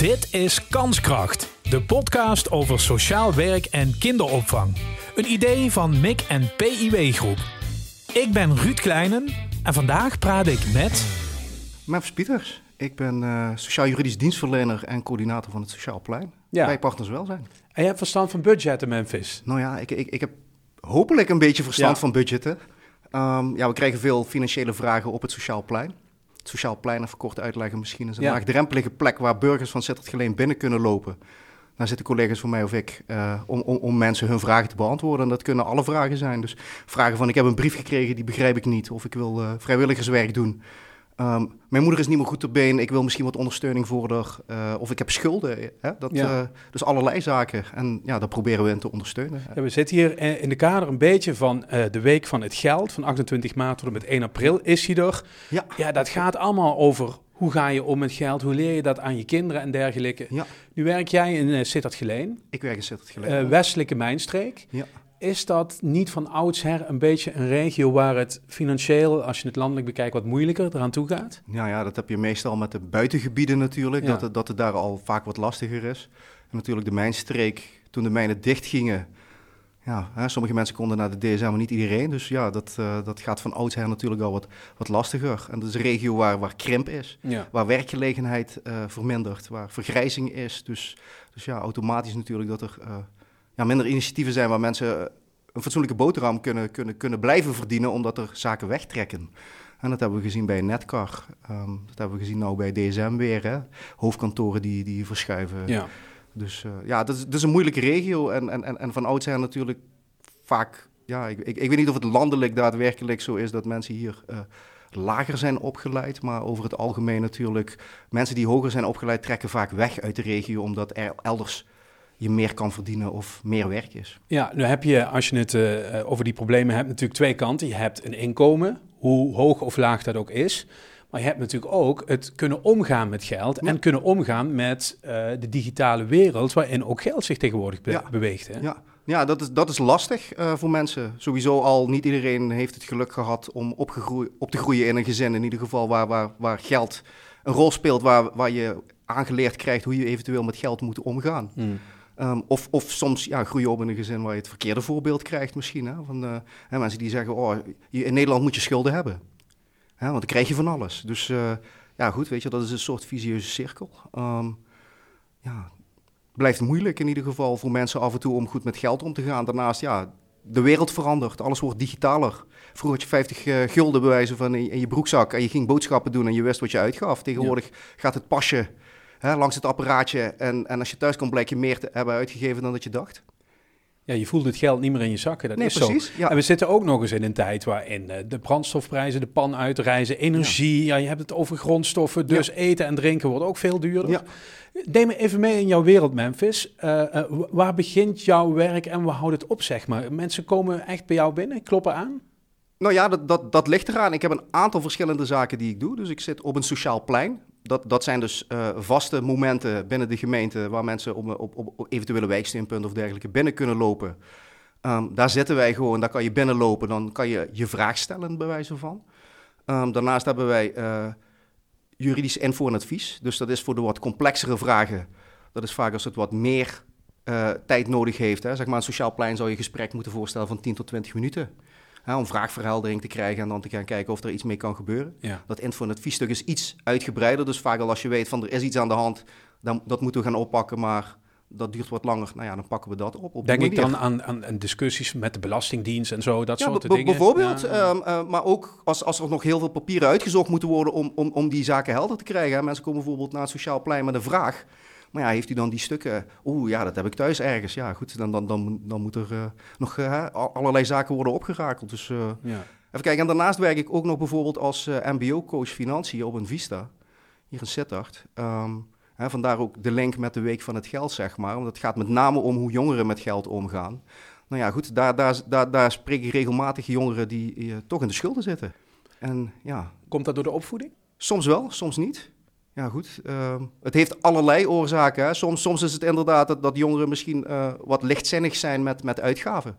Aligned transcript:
Dit 0.00 0.34
is 0.34 0.68
Kanskracht, 0.68 1.50
de 1.62 1.82
podcast 1.82 2.50
over 2.50 2.80
sociaal 2.80 3.34
werk 3.34 3.64
en 3.66 3.98
kinderopvang. 3.98 4.76
Een 5.14 5.30
idee 5.30 5.72
van 5.72 6.00
MIC 6.00 6.20
en 6.20 6.50
PIW 6.56 7.12
Groep. 7.12 7.38
Ik 8.12 8.32
ben 8.32 8.56
Ruud 8.56 8.80
Kleinen 8.80 9.28
en 9.62 9.72
vandaag 9.74 10.18
praat 10.18 10.46
ik 10.46 10.72
met... 10.72 11.06
Memphis 11.86 12.12
Pieters. 12.12 12.62
Ik 12.76 12.96
ben 12.96 13.22
uh, 13.22 13.50
sociaal-juridisch 13.54 14.18
dienstverlener 14.18 14.84
en 14.84 15.02
coördinator 15.02 15.52
van 15.52 15.60
het 15.60 15.70
Sociaal 15.70 16.00
Plein. 16.00 16.32
Ja. 16.50 16.66
Bij 16.66 16.78
Partners 16.78 17.08
Welzijn. 17.08 17.46
En 17.72 17.80
je 17.82 17.86
hebt 17.86 17.98
verstand 17.98 18.30
van 18.30 18.40
budgetten, 18.40 18.88
Memphis? 18.88 19.42
Nou 19.44 19.60
ja, 19.60 19.78
ik, 19.78 19.90
ik, 19.90 20.08
ik 20.08 20.20
heb 20.20 20.30
hopelijk 20.80 21.28
een 21.28 21.38
beetje 21.38 21.62
verstand 21.62 21.94
Ja. 21.94 22.00
van 22.00 22.12
budgetten. 22.12 22.58
Ehm, 23.10 23.56
ja, 23.56 23.66
we 23.68 23.74
krijgen 23.74 24.00
veel 24.00 24.24
financiële 24.24 24.72
vragen 24.72 25.12
op 25.12 25.22
het 25.22 25.30
Sociaal 25.30 25.62
Plein. 25.64 25.94
Het 26.40 26.48
Sociaal 26.48 26.76
Plein, 26.80 27.02
even 27.02 27.16
kort 27.18 27.40
uitleggen 27.40 27.78
misschien, 27.78 28.08
is 28.08 28.16
een 28.16 28.22
Ja. 28.22 28.32
laagdrempelige 28.32 28.90
plek 28.90 29.18
waar 29.18 29.38
burgers 29.38 29.70
van 29.70 29.82
Sittard 29.82 30.08
Geleen 30.08 30.34
binnen 30.34 30.56
kunnen 30.56 30.80
lopen. 30.80 31.16
Daar 31.76 31.88
zitten 31.88 32.06
collega's 32.06 32.40
van 32.40 32.50
mij 32.50 32.62
of 32.62 32.72
ik 32.72 33.02
eh, 33.06 33.42
om, 33.46 33.60
om, 33.60 33.76
om 33.76 33.98
mensen 33.98 34.28
hun 34.28 34.40
vragen 34.40 34.68
te 34.68 34.76
beantwoorden. 34.76 35.22
En 35.24 35.28
dat 35.30 35.42
kunnen 35.42 35.64
alle 35.64 35.84
vragen 35.84 36.16
zijn. 36.16 36.40
Dus 36.40 36.56
vragen 36.86 37.16
van 37.16 37.28
ik 37.28 37.34
heb 37.34 37.44
een 37.44 37.54
brief 37.54 37.76
gekregen, 37.76 38.14
die 38.14 38.24
begrijp 38.24 38.56
ik 38.56 38.64
niet. 38.64 38.90
Of 38.90 39.04
ik 39.04 39.14
wil 39.14 39.40
eh, 39.40 39.52
vrijwilligerswerk 39.58 40.34
doen. 40.34 40.62
Ehm, 41.20 41.46
mijn 41.68 41.82
moeder 41.82 42.00
is 42.00 42.06
niet 42.08 42.16
meer 42.18 42.26
goed 42.26 42.44
op 42.44 42.52
been, 42.54 42.78
ik 42.78 42.90
wil 42.90 43.02
misschien 43.02 43.24
wat 43.24 43.36
ondersteuning 43.36 43.86
voor 43.86 44.10
haar. 44.12 44.36
eh, 44.46 44.80
of 44.80 44.90
ik 44.90 44.98
heb 44.98 45.10
schulden. 45.10 45.70
Hè? 45.80 45.90
Dat, 45.98 46.10
Ja. 46.12 46.40
eh, 46.40 46.46
dus 46.70 46.84
allerlei 46.84 47.20
zaken. 47.20 47.64
En 47.74 48.00
ja, 48.04 48.18
daar 48.18 48.28
proberen 48.28 48.64
we 48.64 48.70
in 48.70 48.78
te 48.78 48.92
ondersteunen. 48.92 49.42
Ja, 49.54 49.62
we 49.62 49.68
zitten 49.68 49.96
hier 49.96 50.16
eh, 50.18 50.42
in 50.42 50.48
de 50.48 50.54
kader 50.56 50.88
een 50.88 50.98
beetje 50.98 51.34
van 51.34 51.64
de 51.90 52.00
Week 52.00 52.26
van 52.26 52.42
het 52.42 52.54
Geld. 52.54 52.92
Van 52.92 53.04
28 53.04 53.54
maart 53.54 53.78
tot 53.78 53.86
en 53.86 53.92
met 53.92 54.04
1 54.04 54.22
april 54.22 54.58
is 54.62 54.86
hij 54.86 54.96
er. 54.96 55.22
Ja. 55.48 55.64
Ja, 55.76 55.92
dat 55.92 56.08
gaat 56.08 56.36
allemaal 56.36 56.78
over 56.78 57.18
hoe 57.32 57.50
ga 57.50 57.68
je 57.68 57.82
om 57.84 57.98
met 57.98 58.12
geld, 58.12 58.42
hoe 58.42 58.54
leer 58.54 58.74
je 58.74 58.82
dat 58.82 58.98
aan 59.00 59.16
je 59.16 59.24
kinderen 59.24 59.62
en 59.62 59.70
dergelijke. 59.70 60.26
Ja. 60.30 60.46
Nu 60.74 60.84
werk 60.84 61.08
jij 61.08 61.34
in 61.34 61.46
uh, 61.48 61.64
Sittard 61.64 61.94
Geleen, 61.94 62.40
Ik 62.50 62.62
werk 62.62 62.76
in 62.76 62.82
Sittard 62.82 63.10
Geleen. 63.10 63.48
westelijke 63.48 63.94
mijnstreek. 63.94 64.66
Ja. 64.70 64.84
Is 65.20 65.44
dat 65.44 65.78
niet 65.82 66.10
van 66.10 66.26
oudsher 66.28 66.88
een 66.88 66.98
beetje 66.98 67.32
een 67.32 67.48
regio 67.48 67.90
waar 67.92 68.16
het 68.16 68.40
financieel, 68.46 69.22
als 69.24 69.40
je 69.40 69.46
het 69.46 69.56
landelijk 69.56 69.86
bekijkt, 69.86 70.12
wat 70.14 70.24
moeilijker 70.24 70.74
eraan 70.74 70.90
toe 70.90 71.06
gaat? 71.08 71.42
Ja, 71.46 71.66
ja, 71.68 71.84
dat 71.84 71.96
heb 71.96 72.08
je 72.08 72.16
meestal 72.18 72.56
met 72.56 72.72
de 72.72 72.80
buitengebieden 72.80 73.58
natuurlijk, 73.58 74.04
Ja. 74.04 74.10
dat, 74.10 74.20
het, 74.20 74.34
dat 74.34 74.48
het 74.48 74.56
daar 74.56 74.72
al 74.72 75.00
vaak 75.04 75.24
wat 75.24 75.36
lastiger 75.36 75.84
is. 75.84 76.08
En 76.50 76.56
natuurlijk 76.56 76.86
de 76.86 76.92
mijnstreek, 76.94 77.80
toen 77.90 78.02
de 78.02 78.10
mijnen 78.10 78.40
dichtgingen, 78.40 79.06
ja, 79.84 80.10
hè, 80.14 80.28
sommige 80.28 80.54
mensen 80.54 80.74
konden 80.74 80.96
naar 80.96 81.18
de 81.18 81.34
DSM, 81.34 81.44
maar 81.48 81.56
niet 81.56 81.70
iedereen. 81.70 82.10
Dus 82.10 82.28
ja, 82.28 82.50
dat, 82.50 82.74
eh, 82.78 83.04
dat 83.04 83.20
gaat 83.20 83.40
van 83.40 83.52
oudsher 83.52 83.88
natuurlijk 83.88 84.22
al 84.22 84.32
wat, 84.32 84.46
wat 84.76 84.88
lastiger. 84.88 85.46
En 85.50 85.58
dat 85.60 85.68
is 85.68 85.74
een 85.74 85.80
regio 85.80 86.14
waar, 86.16 86.38
waar 86.38 86.56
krimp 86.56 86.88
is, 86.88 87.18
Ja. 87.22 87.48
waar 87.52 87.66
werkgelegenheid 87.66 88.60
eh, 88.62 88.84
vermindert, 88.86 89.48
waar 89.48 89.70
vergrijzing 89.70 90.32
is. 90.32 90.64
Dus, 90.64 90.96
dus 91.34 91.44
ja, 91.44 91.58
automatisch 91.58 92.14
natuurlijk 92.14 92.48
dat 92.48 92.62
er 92.62 92.76
eh, 92.80 92.96
ja, 93.54 93.64
minder 93.64 93.86
initiatieven 93.86 94.32
zijn 94.32 94.48
waar 94.48 94.60
mensen 94.60 95.00
eh, 95.00 95.14
een 95.52 95.62
fatsoenlijke 95.62 95.96
boterham 95.96 96.40
kunnen, 96.40 96.70
kunnen, 96.70 96.96
kunnen 96.96 97.20
blijven 97.20 97.54
verdienen, 97.54 97.92
omdat 97.92 98.18
er 98.18 98.30
zaken 98.32 98.68
wegtrekken. 98.68 99.30
En 99.80 99.90
dat 99.90 100.00
hebben 100.00 100.18
we 100.18 100.24
gezien 100.24 100.46
bij 100.46 100.60
Netcar. 100.60 101.24
Ehm, 101.42 101.70
dat 101.86 101.98
hebben 101.98 102.18
we 102.18 102.24
gezien 102.24 102.38
nou 102.38 102.56
bij 102.56 102.72
DSM 102.72 103.16
weer. 103.16 103.42
Hè? 103.42 103.58
Hoofdkantoren 103.96 104.62
die, 104.62 104.84
die 104.84 105.06
verschuiven. 105.06 105.66
Ja. 105.66 105.86
Dus 106.32 106.64
eh, 106.64 106.70
ja, 106.84 107.04
dat 107.04 107.16
is, 107.16 107.24
dat 107.24 107.34
is 107.34 107.42
een 107.42 107.50
moeilijke 107.50 107.80
regio. 107.80 108.28
En, 108.28 108.48
en, 108.48 108.64
en, 108.64 108.78
en 108.78 108.92
van 108.92 109.04
oudsher 109.04 109.38
natuurlijk 109.38 109.78
vaak... 110.42 110.88
Ja, 111.04 111.28
ik, 111.28 111.38
ik, 111.38 111.56
ik 111.56 111.68
weet 111.68 111.78
niet 111.78 111.88
of 111.88 111.94
het 111.94 112.04
landelijk 112.04 112.56
daadwerkelijk 112.56 113.20
zo 113.20 113.34
is 113.34 113.50
dat 113.50 113.64
mensen 113.64 113.94
hier 113.94 114.22
eh, 114.26 114.38
lager 114.90 115.38
zijn 115.38 115.58
opgeleid. 115.58 116.22
Maar 116.22 116.44
over 116.44 116.64
het 116.64 116.76
algemeen 116.76 117.20
natuurlijk... 117.20 117.78
Mensen 118.10 118.34
die 118.34 118.46
hoger 118.46 118.70
zijn 118.70 118.84
opgeleid 118.84 119.22
trekken 119.22 119.48
vaak 119.48 119.70
weg 119.70 120.00
uit 120.00 120.16
de 120.16 120.22
regio... 120.22 120.62
omdat 120.62 120.96
er 120.96 121.14
elders 121.22 121.66
je 122.20 122.30
meer 122.30 122.54
kan 122.54 122.72
verdienen 122.72 123.12
of 123.12 123.40
meer 123.44 123.68
werk 123.68 123.94
is. 123.94 124.18
Ja, 124.26 124.50
nu 124.54 124.64
heb 124.64 124.82
je, 124.84 125.06
als 125.06 125.28
je 125.28 125.36
het 125.38 125.54
eh, 125.54 126.10
over 126.10 126.24
die 126.24 126.32
problemen 126.32 126.74
hebt, 126.74 126.88
natuurlijk 126.88 127.18
twee 127.18 127.34
kanten. 127.34 127.66
Je 127.68 127.74
hebt 127.74 128.04
een 128.04 128.14
inkomen, 128.14 128.80
hoe 128.98 129.34
hoog 129.34 129.60
of 129.60 129.76
laag 129.76 130.02
dat 130.02 130.16
ook 130.16 130.30
is. 130.30 130.66
Maar 131.10 131.20
je 131.20 131.26
hebt 131.26 131.38
natuurlijk 131.38 131.72
ook 131.72 132.02
het 132.06 132.32
kunnen 132.34 132.64
omgaan 132.64 133.08
met 133.08 133.24
geld 133.24 133.58
Ja. 133.62 133.68
en 133.68 133.78
kunnen 133.78 134.02
omgaan 134.02 134.54
met 134.54 134.98
eh, 135.00 135.10
de 135.40 135.48
digitale 135.48 136.04
wereld, 136.04 136.52
waarin 136.52 136.84
ook 136.84 137.02
geld 137.02 137.24
zich 137.24 137.36
tegenwoordig 137.36 137.80
be- 137.80 137.90
Ja. 137.90 138.04
beweegt. 138.10 138.48
Hè? 138.48 138.60
Ja, 138.60 138.82
ja 139.04 139.24
dat, 139.24 139.40
is, 139.40 139.50
dat 139.52 139.68
is 139.68 139.78
lastig 139.78 140.32
eh, 140.32 140.52
voor 140.54 140.70
mensen. 140.70 141.14
Sowieso 141.16 141.60
al 141.60 141.88
niet 141.88 142.04
iedereen 142.04 142.50
heeft 142.50 142.74
het 142.74 142.84
geluk 142.84 143.12
gehad 143.12 143.52
om 143.52 143.74
op 143.76 143.90
te 144.50 144.58
groeien 144.58 144.86
in 144.86 144.96
een 144.96 145.04
gezin. 145.04 145.34
In 145.34 145.42
ieder 145.44 145.58
geval 145.58 145.88
waar, 145.88 146.06
waar, 146.06 146.30
waar 146.38 146.58
geld 146.58 147.02
een 147.42 147.52
rol 147.52 147.70
speelt, 147.70 148.02
waar, 148.02 148.30
waar 148.34 148.50
je 148.50 148.76
aangeleerd 149.04 149.56
krijgt 149.56 149.84
hoe 149.84 149.96
je 149.96 150.04
eventueel 150.06 150.42
met 150.42 150.56
geld 150.56 150.80
moet 150.80 151.00
omgaan. 151.00 151.50
Hmm. 151.54 151.78
Ehm, 152.20 152.40
of, 152.46 152.68
of 152.70 152.90
soms 152.90 153.24
ja, 153.24 153.44
groei 153.44 153.62
je 153.62 153.70
op 153.70 153.80
in 153.80 153.88
een 153.88 153.94
gezin 153.96 154.22
waar 154.22 154.32
je 154.32 154.38
het 154.38 154.48
verkeerde 154.48 154.80
voorbeeld 154.80 155.22
krijgt 155.22 155.54
misschien. 155.54 155.86
Hè? 155.86 155.94
Van, 156.06 156.24
eh, 156.24 156.36
hè, 156.68 156.78
mensen 156.78 156.98
die 156.98 157.10
zeggen, 157.10 157.34
oh, 157.34 157.56
je- 157.90 158.04
in 158.04 158.14
Nederland 158.14 158.42
moet 158.42 158.54
je 158.54 158.60
schulden 158.60 158.92
hebben. 158.92 159.20
Hè, 159.94 160.06
want 160.06 160.18
dan 160.18 160.28
krijg 160.28 160.48
je 160.48 160.54
van 160.54 160.68
alles. 160.68 161.02
Dus 161.06 161.28
eh, 161.28 161.52
ja, 161.96 162.10
goed, 162.10 162.28
weet 162.28 162.42
je, 162.42 162.48
dat 162.48 162.62
is 162.62 162.70
een 162.70 162.78
soort 162.78 163.04
visieuze 163.04 163.48
cirkel. 163.48 163.90
Ehm, 164.12 164.46
ja, 165.40 165.70
het 166.26 166.36
blijft 166.36 166.60
moeilijk 166.60 167.00
in 167.00 167.08
ieder 167.08 167.24
geval 167.24 167.56
voor 167.56 167.70
mensen 167.70 168.00
af 168.00 168.12
en 168.12 168.20
toe 168.20 168.34
om 168.34 168.48
goed 168.48 168.64
met 168.64 168.76
geld 168.76 169.02
om 169.02 169.12
te 169.12 169.22
gaan. 169.22 169.44
Daarnaast, 169.44 169.80
ja, 169.80 170.12
de 170.42 170.60
wereld 170.60 170.90
verandert. 170.90 171.40
Alles 171.40 171.60
wordt 171.60 171.78
digitaler. 171.78 172.44
Vroeger 172.72 172.90
had 172.90 173.02
je 173.02 173.08
50 173.08 173.46
eh, 173.46 173.68
gulden 173.68 174.00
bewijzen 174.00 174.36
van 174.36 174.54
in, 174.54 174.70
in 174.70 174.80
je 174.80 174.86
broekzak 174.86 175.32
en 175.32 175.42
je 175.42 175.48
ging 175.48 175.66
boodschappen 175.66 176.12
doen 176.12 176.26
en 176.26 176.32
je 176.34 176.42
wist 176.42 176.60
wat 176.60 176.70
je 176.70 176.78
uitgaf. 176.78 177.22
Tegenwoordig 177.22 177.70
gaat 177.96 178.14
het 178.14 178.28
pasje 178.28 178.70
hè, 179.20 179.36
langs 179.36 179.54
het 179.54 179.64
apparaatje 179.64 180.20
en, 180.20 180.66
en 180.66 180.78
als 180.78 180.90
je 180.90 180.96
thuis 180.96 181.16
komt 181.16 181.30
blijk 181.30 181.48
je 181.48 181.56
meer 181.56 181.78
te 181.78 181.88
hebben 181.92 182.14
uitgegeven 182.14 182.62
dan 182.62 182.72
dat 182.72 182.84
je 182.84 182.90
dacht. 182.90 183.22
Ja, 184.04 184.14
je 184.14 184.26
voelt 184.26 184.44
het 184.44 184.56
geld 184.56 184.80
niet 184.80 184.92
meer 184.92 185.00
in 185.02 185.10
je 185.10 185.16
zakken, 185.16 185.48
dat 185.48 185.58
nee, 185.58 185.66
is 185.66 185.74
zo. 185.74 185.86
precies. 185.86 186.12
Ja. 186.16 186.30
En 186.30 186.36
we 186.36 186.42
zitten 186.42 186.68
ook 186.68 186.84
nog 186.84 187.00
eens 187.00 187.12
in 187.12 187.22
een 187.22 187.32
tijd 187.32 187.64
waarin 187.64 188.10
eh, 188.10 188.16
de 188.28 188.38
brandstofprijzen, 188.38 189.20
de 189.20 189.26
pan 189.26 189.56
uitreizen, 189.56 190.18
energie, 190.18 190.84
ja. 190.84 190.96
je 190.96 191.06
hebt 191.08 191.20
het 191.20 191.32
over 191.32 191.56
grondstoffen, 191.56 192.26
dus 192.26 192.50
eten 192.50 192.86
en 192.86 192.94
drinken 192.94 193.28
wordt 193.28 193.44
ook 193.44 193.56
veel 193.56 193.80
duurder. 193.80 194.10
Ja. 194.10 194.22
Neem 194.84 195.06
me 195.06 195.16
even 195.16 195.40
mee 195.40 195.60
in 195.60 195.66
jouw 195.66 195.82
wereld, 195.82 196.14
Memphis. 196.14 196.74
Eh, 196.76 197.14
eh, 197.14 197.24
wa- 197.28 197.46
waar 197.50 197.74
begint 197.74 198.24
jouw 198.24 198.52
werk 198.52 198.86
en 198.86 199.02
waar 199.02 199.14
houdt 199.14 199.40
het 199.42 199.50
op, 199.50 199.62
zeg 199.62 199.86
maar? 199.86 200.12
Mensen 200.12 200.44
komen 200.44 200.86
echt 200.86 201.06
bij 201.06 201.16
jou 201.16 201.32
binnen, 201.32 201.62
kloppen 201.62 201.94
aan? 201.94 202.20
Nou 202.78 202.94
ja, 202.94 203.08
dat, 203.08 203.28
dat, 203.28 203.52
dat 203.52 203.66
ligt 203.66 203.88
eraan. 203.88 204.12
Ik 204.12 204.22
heb 204.22 204.30
een 204.30 204.42
aantal 204.50 204.80
verschillende 204.80 205.26
zaken 205.26 205.58
die 205.58 205.70
ik 205.70 205.80
doe. 205.80 205.96
Dus 205.96 206.08
ik 206.08 206.20
zit 206.20 206.40
op 206.40 206.56
een 206.56 206.62
sociaal 206.62 207.04
plein. 207.04 207.40
Dat, 207.62 207.84
dat 207.86 208.04
zijn 208.04 208.20
dus 208.20 208.46
eh, 208.46 208.68
vaste 208.76 209.20
momenten 209.20 209.86
binnen 209.86 210.08
de 210.08 210.16
gemeente 210.16 210.68
waar 210.68 210.84
mensen 210.84 211.14
op, 211.14 211.56
op, 211.56 211.86
eventuele 211.88 212.26
wijksteunpunten 212.26 212.88
of 212.88 212.94
dergelijke 212.94 213.28
binnen 213.28 213.54
kunnen 213.54 213.76
lopen. 213.76 214.16
Ehm, 214.80 215.14
daar 215.14 215.30
zitten 215.30 215.56
wij 215.56 215.74
gewoon, 215.74 216.00
daar 216.00 216.08
kan 216.08 216.22
je 216.22 216.32
binnenlopen, 216.32 216.88
dan 216.88 217.12
kan 217.12 217.28
je 217.28 217.48
je 217.52 217.66
vraag 217.66 217.98
stellen, 217.98 218.38
bij 218.38 218.46
wijze 218.46 218.76
van. 218.76 219.02
Ehm, 219.64 219.92
daarnaast 219.92 220.26
hebben 220.26 220.46
wij 220.46 220.72
eh, 220.72 221.06
juridisch 221.96 222.36
info 222.36 222.66
en 222.66 222.74
advies. 222.74 223.18
Dus 223.22 223.36
dat 223.36 223.48
is 223.48 223.62
voor 223.62 223.74
de 223.74 223.80
wat 223.80 223.98
complexere 223.98 224.58
vragen. 224.58 225.08
Dat 225.52 225.62
is 225.62 225.72
vaak 225.72 225.92
als 225.92 226.04
het 226.04 226.14
wat 226.14 226.32
meer 226.32 226.84
eh, 227.24 227.50
tijd 227.66 227.88
nodig 227.88 228.16
heeft. 228.16 228.42
Hè. 228.42 228.56
Zeg 228.56 228.66
maar, 228.66 228.76
een 228.76 228.82
sociaal 228.82 229.14
plein 229.14 229.36
zou 229.36 229.50
je 229.50 229.56
gesprek 229.56 229.92
moeten 229.92 230.12
voorstellen 230.12 230.46
van 230.48 230.60
10 230.60 230.74
tot 230.74 230.86
20 230.86 231.14
minuten. 231.14 231.50
Hè, 232.02 232.16
om 232.16 232.26
vraagverheldering 232.26 233.00
te 233.00 233.06
krijgen 233.06 233.42
en 233.42 233.48
dan 233.48 233.60
te 233.60 233.68
gaan 233.68 233.84
kijken 233.84 234.12
of 234.12 234.22
er 234.24 234.30
iets 234.30 234.42
mee 234.42 234.56
kan 234.56 234.74
gebeuren. 234.76 235.16
Ja. 235.20 235.42
Dat 235.46 235.60
info- 235.60 235.84
en 235.84 235.90
adviesstuk 235.90 236.28
is 236.28 236.44
iets 236.44 236.76
uitgebreider. 236.84 237.44
Dus 237.44 237.60
vaak 237.60 237.80
al 237.80 237.88
als 237.88 238.02
je 238.02 238.08
weet 238.08 238.28
van 238.28 238.42
er 238.42 238.52
is 238.52 238.62
iets 238.62 238.76
aan 238.78 238.88
de 238.88 238.94
hand, 238.94 239.24
dan, 239.60 239.82
dat 239.86 240.00
moeten 240.00 240.20
we 240.20 240.26
gaan 240.26 240.36
oppakken. 240.36 240.78
Maar 240.78 241.16
dat 241.48 241.72
duurt 241.72 241.88
wat 241.88 242.04
langer. 242.04 242.30
Nou 242.34 242.46
ja, 242.46 242.54
dan 242.54 242.68
pakken 242.68 242.90
we 242.90 242.96
dat 242.96 243.16
op. 243.16 243.46
Denk 243.46 243.62
ik 243.62 243.76
dan 243.76 243.96
aan, 243.96 244.22
aan, 244.22 244.46
aan 244.46 244.58
discussies 244.58 245.12
met 245.12 245.34
de 245.34 245.40
Belastingdienst 245.40 246.12
en 246.12 246.22
zo, 246.22 246.44
dat 246.44 246.58
Ja, 246.58 246.66
soort 246.66 246.88
dingen? 246.88 247.04
bijvoorbeeld. 247.04 247.60
Ja. 247.60 247.68
ehm, 247.68 248.00
eh, 248.02 248.26
maar 248.28 248.44
ook 248.44 248.82
als, 248.84 249.04
als 249.04 249.20
er 249.20 249.28
nog 249.28 249.42
heel 249.42 249.58
veel 249.58 249.68
papieren 249.68 250.08
uitgezocht 250.08 250.48
moeten 250.48 250.68
worden 250.68 250.92
om, 250.92 251.12
om, 251.14 251.30
om 251.34 251.48
die 251.48 251.64
zaken 251.64 251.92
helder 251.92 252.16
te 252.16 252.24
krijgen. 252.24 252.64
Mensen 252.64 252.84
komen 252.84 253.00
bijvoorbeeld 253.00 253.32
naar 253.32 253.42
het 253.42 253.50
sociaal 253.50 253.82
plein 253.82 254.04
met 254.04 254.14
een 254.14 254.22
vraag. 254.22 254.64
Maar 255.10 255.22
ja, 255.22 255.28
heeft 255.28 255.50
u 255.50 255.54
dan 255.54 255.70
die 255.70 255.78
stukken? 255.78 256.26
Oeh, 256.44 256.70
ja, 256.70 256.84
dat 256.84 256.96
heb 256.96 257.06
ik 257.06 257.14
thuis 257.14 257.40
ergens. 257.40 257.74
Ja, 257.74 257.92
goed, 257.92 258.16
dan, 258.18 258.32
dan, 258.32 258.46
dan, 258.46 258.80
dan 258.82 259.00
moet 259.00 259.14
er 259.14 259.32
eh, 259.32 259.44
nog 259.78 259.98
eh, 259.98 260.26
al- 260.32 260.54
allerlei 260.54 260.84
zaken 260.84 261.14
worden 261.14 261.32
opgerakeld. 261.32 261.90
Dus 261.90 262.10
eh, 262.10 262.30
ja. 262.42 262.64
even 262.86 263.00
kijken. 263.00 263.20
En 263.20 263.26
daarnaast 263.26 263.58
werk 263.58 263.76
ik 263.76 263.92
ook 263.94 264.04
nog 264.04 264.18
bijvoorbeeld 264.18 264.58
als 264.58 264.86
MBO-coach 264.86 265.68
financiën 265.68 266.24
op 266.24 266.34
een 266.34 266.46
Vista. 266.46 266.90
Hier 267.48 267.60
in 267.60 267.66
Sittard. 267.66 268.24
Ehm, 268.34 268.76
hè, 269.14 269.30
vandaar 269.30 269.58
ook 269.58 269.82
de 269.82 269.90
link 269.90 270.16
met 270.16 270.34
de 270.34 270.40
Week 270.40 270.60
van 270.60 270.74
het 270.74 270.86
Geld, 270.86 271.12
zeg 271.12 271.36
maar. 271.36 271.54
Want 271.54 271.66
het 271.66 271.78
gaat 271.78 271.96
met 271.96 272.08
name 272.08 272.38
om 272.38 272.56
hoe 272.56 272.70
jongeren 272.70 273.06
met 273.06 273.20
geld 273.20 273.46
omgaan. 273.46 274.02
Nou 274.48 274.62
ja, 274.62 274.70
goed, 274.70 274.94
daar, 274.94 275.16
daar, 275.16 275.40
daar, 275.46 275.70
daar 275.70 275.92
spreek 275.92 276.24
ik 276.24 276.32
regelmatig 276.32 276.86
jongeren 276.86 277.28
die 277.28 277.76
toch 277.86 278.02
in 278.02 278.08
de 278.08 278.14
schulden 278.14 278.42
zitten. 278.42 278.72
En 279.18 279.52
ja, 279.62 279.92
Komt 280.08 280.24
dat 280.24 280.34
door 280.34 280.44
de 280.44 280.50
opvoeding? 280.50 280.92
soms 281.16 281.46
wel, 281.46 281.70
soms 281.70 281.96
niet. 281.96 282.30
Ja, 282.74 282.88
goed. 282.88 283.20
ehm, 283.24 283.64
het 283.82 283.94
heeft 283.94 284.22
allerlei 284.22 284.66
oorzaken. 284.66 285.24
Hè. 285.24 285.34
Soms, 285.34 285.62
soms 285.62 285.82
is 285.82 285.92
het 285.92 286.02
inderdaad 286.02 286.48
dat, 286.48 286.62
dat 286.62 286.76
jongeren 286.76 287.08
misschien 287.08 287.44
eh, 287.44 287.72
wat 287.84 288.02
lichtzinnig 288.02 288.56
zijn 288.56 288.82
met, 288.82 289.02
met 289.02 289.20
uitgaven. 289.20 289.76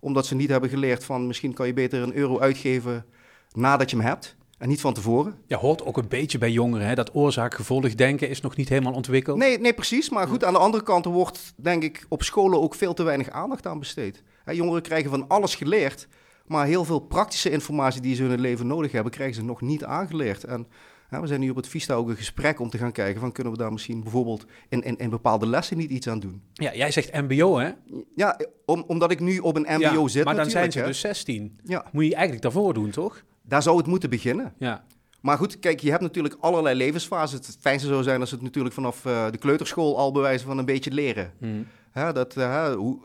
Omdat 0.00 0.26
ze 0.26 0.34
niet 0.34 0.50
hebben 0.50 0.70
geleerd 0.70 1.04
van 1.04 1.26
misschien 1.26 1.54
kan 1.54 1.66
je 1.66 1.72
beter 1.72 2.02
een 2.02 2.14
euro 2.14 2.38
uitgeven 2.38 3.04
nadat 3.52 3.90
je 3.90 3.96
hem 3.96 4.06
hebt. 4.06 4.36
En 4.58 4.68
niet 4.68 4.80
van 4.80 4.94
tevoren. 4.94 5.38
Ja, 5.46 5.56
hoort 5.56 5.84
ook 5.84 5.96
een 5.96 6.08
beetje 6.08 6.38
bij 6.38 6.50
jongeren, 6.50 6.86
hè? 6.86 6.94
dat 6.94 7.14
oorzaak-gevolg 7.14 7.94
denken 7.94 8.28
is 8.28 8.40
nog 8.40 8.56
niet 8.56 8.68
helemaal 8.68 8.92
ontwikkeld. 8.92 9.38
Nee, 9.38 9.58
nee, 9.58 9.74
precies. 9.74 10.10
Maar 10.10 10.26
goed, 10.28 10.44
aan 10.44 10.52
de 10.52 10.58
andere 10.58 10.82
kant 10.82 11.04
wordt, 11.04 11.52
denk 11.56 11.82
ik, 11.82 12.06
op 12.08 12.22
scholen 12.22 12.60
ook 12.60 12.74
veel 12.74 12.94
te 12.94 13.02
weinig 13.02 13.30
aandacht 13.30 13.66
aan 13.66 13.78
besteed. 13.78 14.22
Hè, 14.44 14.52
jongeren 14.52 14.82
krijgen 14.82 15.10
van 15.10 15.28
alles 15.28 15.54
geleerd, 15.54 16.08
maar 16.46 16.66
heel 16.66 16.84
veel 16.84 16.98
praktische 16.98 17.50
informatie 17.50 18.00
die 18.00 18.14
ze 18.14 18.22
in 18.22 18.28
hun 18.28 18.40
leven 18.40 18.66
nodig 18.66 18.92
hebben, 18.92 19.12
krijgen 19.12 19.34
ze 19.34 19.44
nog 19.44 19.60
niet 19.60 19.84
aangeleerd. 19.84 20.44
En 20.44 20.66
we 21.08 21.26
zijn 21.26 21.40
nu 21.40 21.50
op 21.50 21.56
het 21.56 21.68
Vista 21.68 21.94
ook 21.94 22.08
een 22.08 22.16
gesprek 22.16 22.60
om 22.60 22.70
te 22.70 22.78
gaan 22.78 22.92
kijken 22.92 23.20
van 23.20 23.32
kunnen 23.32 23.52
we 23.52 23.58
daar 23.58 23.72
misschien 23.72 24.02
bijvoorbeeld 24.02 24.46
in, 24.68 24.82
in, 24.82 24.96
in 24.96 25.10
bepaalde 25.10 25.46
lessen 25.46 25.76
niet 25.76 25.90
iets 25.90 26.08
aan 26.08 26.20
doen. 26.20 26.42
Ja, 26.52 26.74
jij 26.74 26.90
zegt 26.90 27.12
mbo 27.12 27.58
hè? 27.58 27.70
Ja, 28.14 28.40
om, 28.64 28.84
omdat 28.86 29.10
ik 29.10 29.20
nu 29.20 29.38
op 29.38 29.56
een 29.56 29.66
mbo 29.76 30.02
ja, 30.02 30.08
zit 30.08 30.24
Maar 30.24 30.36
dan 30.36 30.50
zijn 30.50 30.72
ze 30.72 30.78
hè. 30.78 30.86
dus 30.86 31.00
16. 31.00 31.58
Ja. 31.64 31.84
Moet 31.92 32.04
je 32.04 32.14
eigenlijk 32.14 32.42
daarvoor 32.42 32.74
doen, 32.74 32.90
toch? 32.90 33.24
Daar 33.42 33.62
zou 33.62 33.76
het 33.76 33.86
moeten 33.86 34.10
beginnen. 34.10 34.54
Ja. 34.58 34.84
Maar 35.20 35.38
goed, 35.38 35.58
kijk, 35.58 35.80
je 35.80 35.90
hebt 35.90 36.02
natuurlijk 36.02 36.36
allerlei 36.40 36.76
levensfases. 36.76 37.46
Het 37.46 37.56
fijnste 37.60 37.88
zou 37.88 38.02
zijn 38.02 38.20
als 38.20 38.30
het 38.30 38.42
natuurlijk 38.42 38.74
vanaf 38.74 39.04
uh, 39.04 39.30
de 39.30 39.38
kleuterschool 39.38 39.98
al 39.98 40.12
bewijzen 40.12 40.46
van 40.46 40.58
een 40.58 40.64
beetje 40.64 40.90
leren. 40.90 41.32
Hmm. 41.38 41.66
Hè, 41.90 42.12
dat, 42.12 42.36
uh, 42.36 42.72
hoe, 42.72 42.98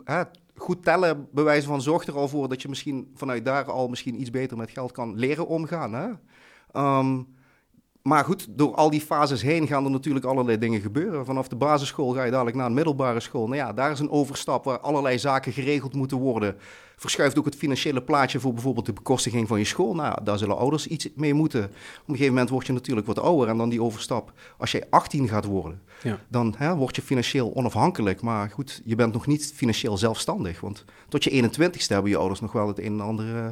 goed 0.56 0.84
tellen 0.84 1.28
bewijzen 1.32 1.70
van 1.70 1.82
zorgt 1.82 2.08
er 2.08 2.18
al 2.18 2.28
voor 2.28 2.50
dat 2.50 2.62
je 2.62 2.70
misschien 2.70 3.12
vanuit 3.16 3.46
daar 3.46 3.72
al 3.72 3.88
misschien 3.88 4.22
iets 4.22 4.30
beter 4.30 4.58
met 4.58 4.72
geld 4.72 4.92
kan 4.92 5.16
leren 5.16 5.48
omgaan. 5.48 5.94
Hè? 5.94 6.10
Um, 6.82 7.28
maar 8.04 8.26
goed, 8.26 8.48
door 8.50 8.76
al 8.76 8.90
die 8.90 9.02
fases 9.02 9.42
heen 9.42 9.68
gaan 9.68 9.86
er 9.86 9.92
natuurlijk 9.92 10.26
allerlei 10.26 10.58
dingen 10.58 10.82
gebeuren. 10.82 11.26
Vanaf 11.26 11.48
de 11.48 11.56
basisschool 11.56 12.12
ga 12.12 12.24
je 12.24 12.32
dadelijk 12.32 12.56
naar 12.56 12.66
een 12.66 12.74
middelbare 12.74 13.20
school. 13.20 13.46
Nou 13.46 13.56
ja, 13.58 13.74
daar 13.74 13.92
is 13.92 14.00
een 14.00 14.10
overstap 14.10 14.64
waar 14.64 14.80
allerlei 14.80 15.20
zaken 15.20 15.52
geregeld 15.52 15.94
moeten 15.94 16.18
worden. 16.18 16.56
Verschuift 16.96 17.40
ook 17.40 17.46
het 17.46 17.56
financiële 17.56 18.02
plaatje 18.02 18.40
voor 18.40 18.54
bijvoorbeeld 18.54 18.86
de 18.86 18.94
bekostiging 18.94 19.48
van 19.48 19.60
je 19.60 19.66
school. 19.66 19.96
Nou, 19.96 20.24
daar 20.24 20.38
zullen 20.38 20.58
ouders 20.58 20.88
iets 20.88 21.10
mee 21.16 21.34
moeten. 21.34 21.64
Op 21.64 21.70
een 21.70 22.04
gegeven 22.06 22.34
moment 22.34 22.50
word 22.50 22.68
je 22.68 22.74
natuurlijk 22.74 23.08
wat 23.08 23.20
ouder 23.20 23.48
en 23.48 23.58
dan 23.58 23.70
die 23.70 23.82
overstap. 23.82 24.32
Als 24.58 24.72
jij 24.72 24.84
18 24.90 25.28
gaat 25.28 25.46
worden, 25.46 25.82
ja. 26.02 26.20
dan 26.28 26.56
hè, 26.58 26.76
word 26.76 26.96
je 26.96 27.02
financieel 27.02 27.56
onafhankelijk. 27.56 28.22
Maar 28.22 28.50
goed, 28.50 28.82
je 28.86 28.96
bent 28.96 29.14
nog 29.14 29.28
niet 29.28 29.54
financieel 29.56 29.98
zelfstandig. 29.98 30.60
Want 30.62 30.86
tot 31.08 31.24
je 31.24 31.50
21ste 31.50 31.88
hebben 31.88 32.12
je 32.12 32.18
ouders 32.18 32.42
nog 32.42 32.52
wel 32.52 32.68
het 32.68 32.80
een 32.80 32.86
en 32.86 33.02
ander 33.02 33.26
uh, 33.36 33.46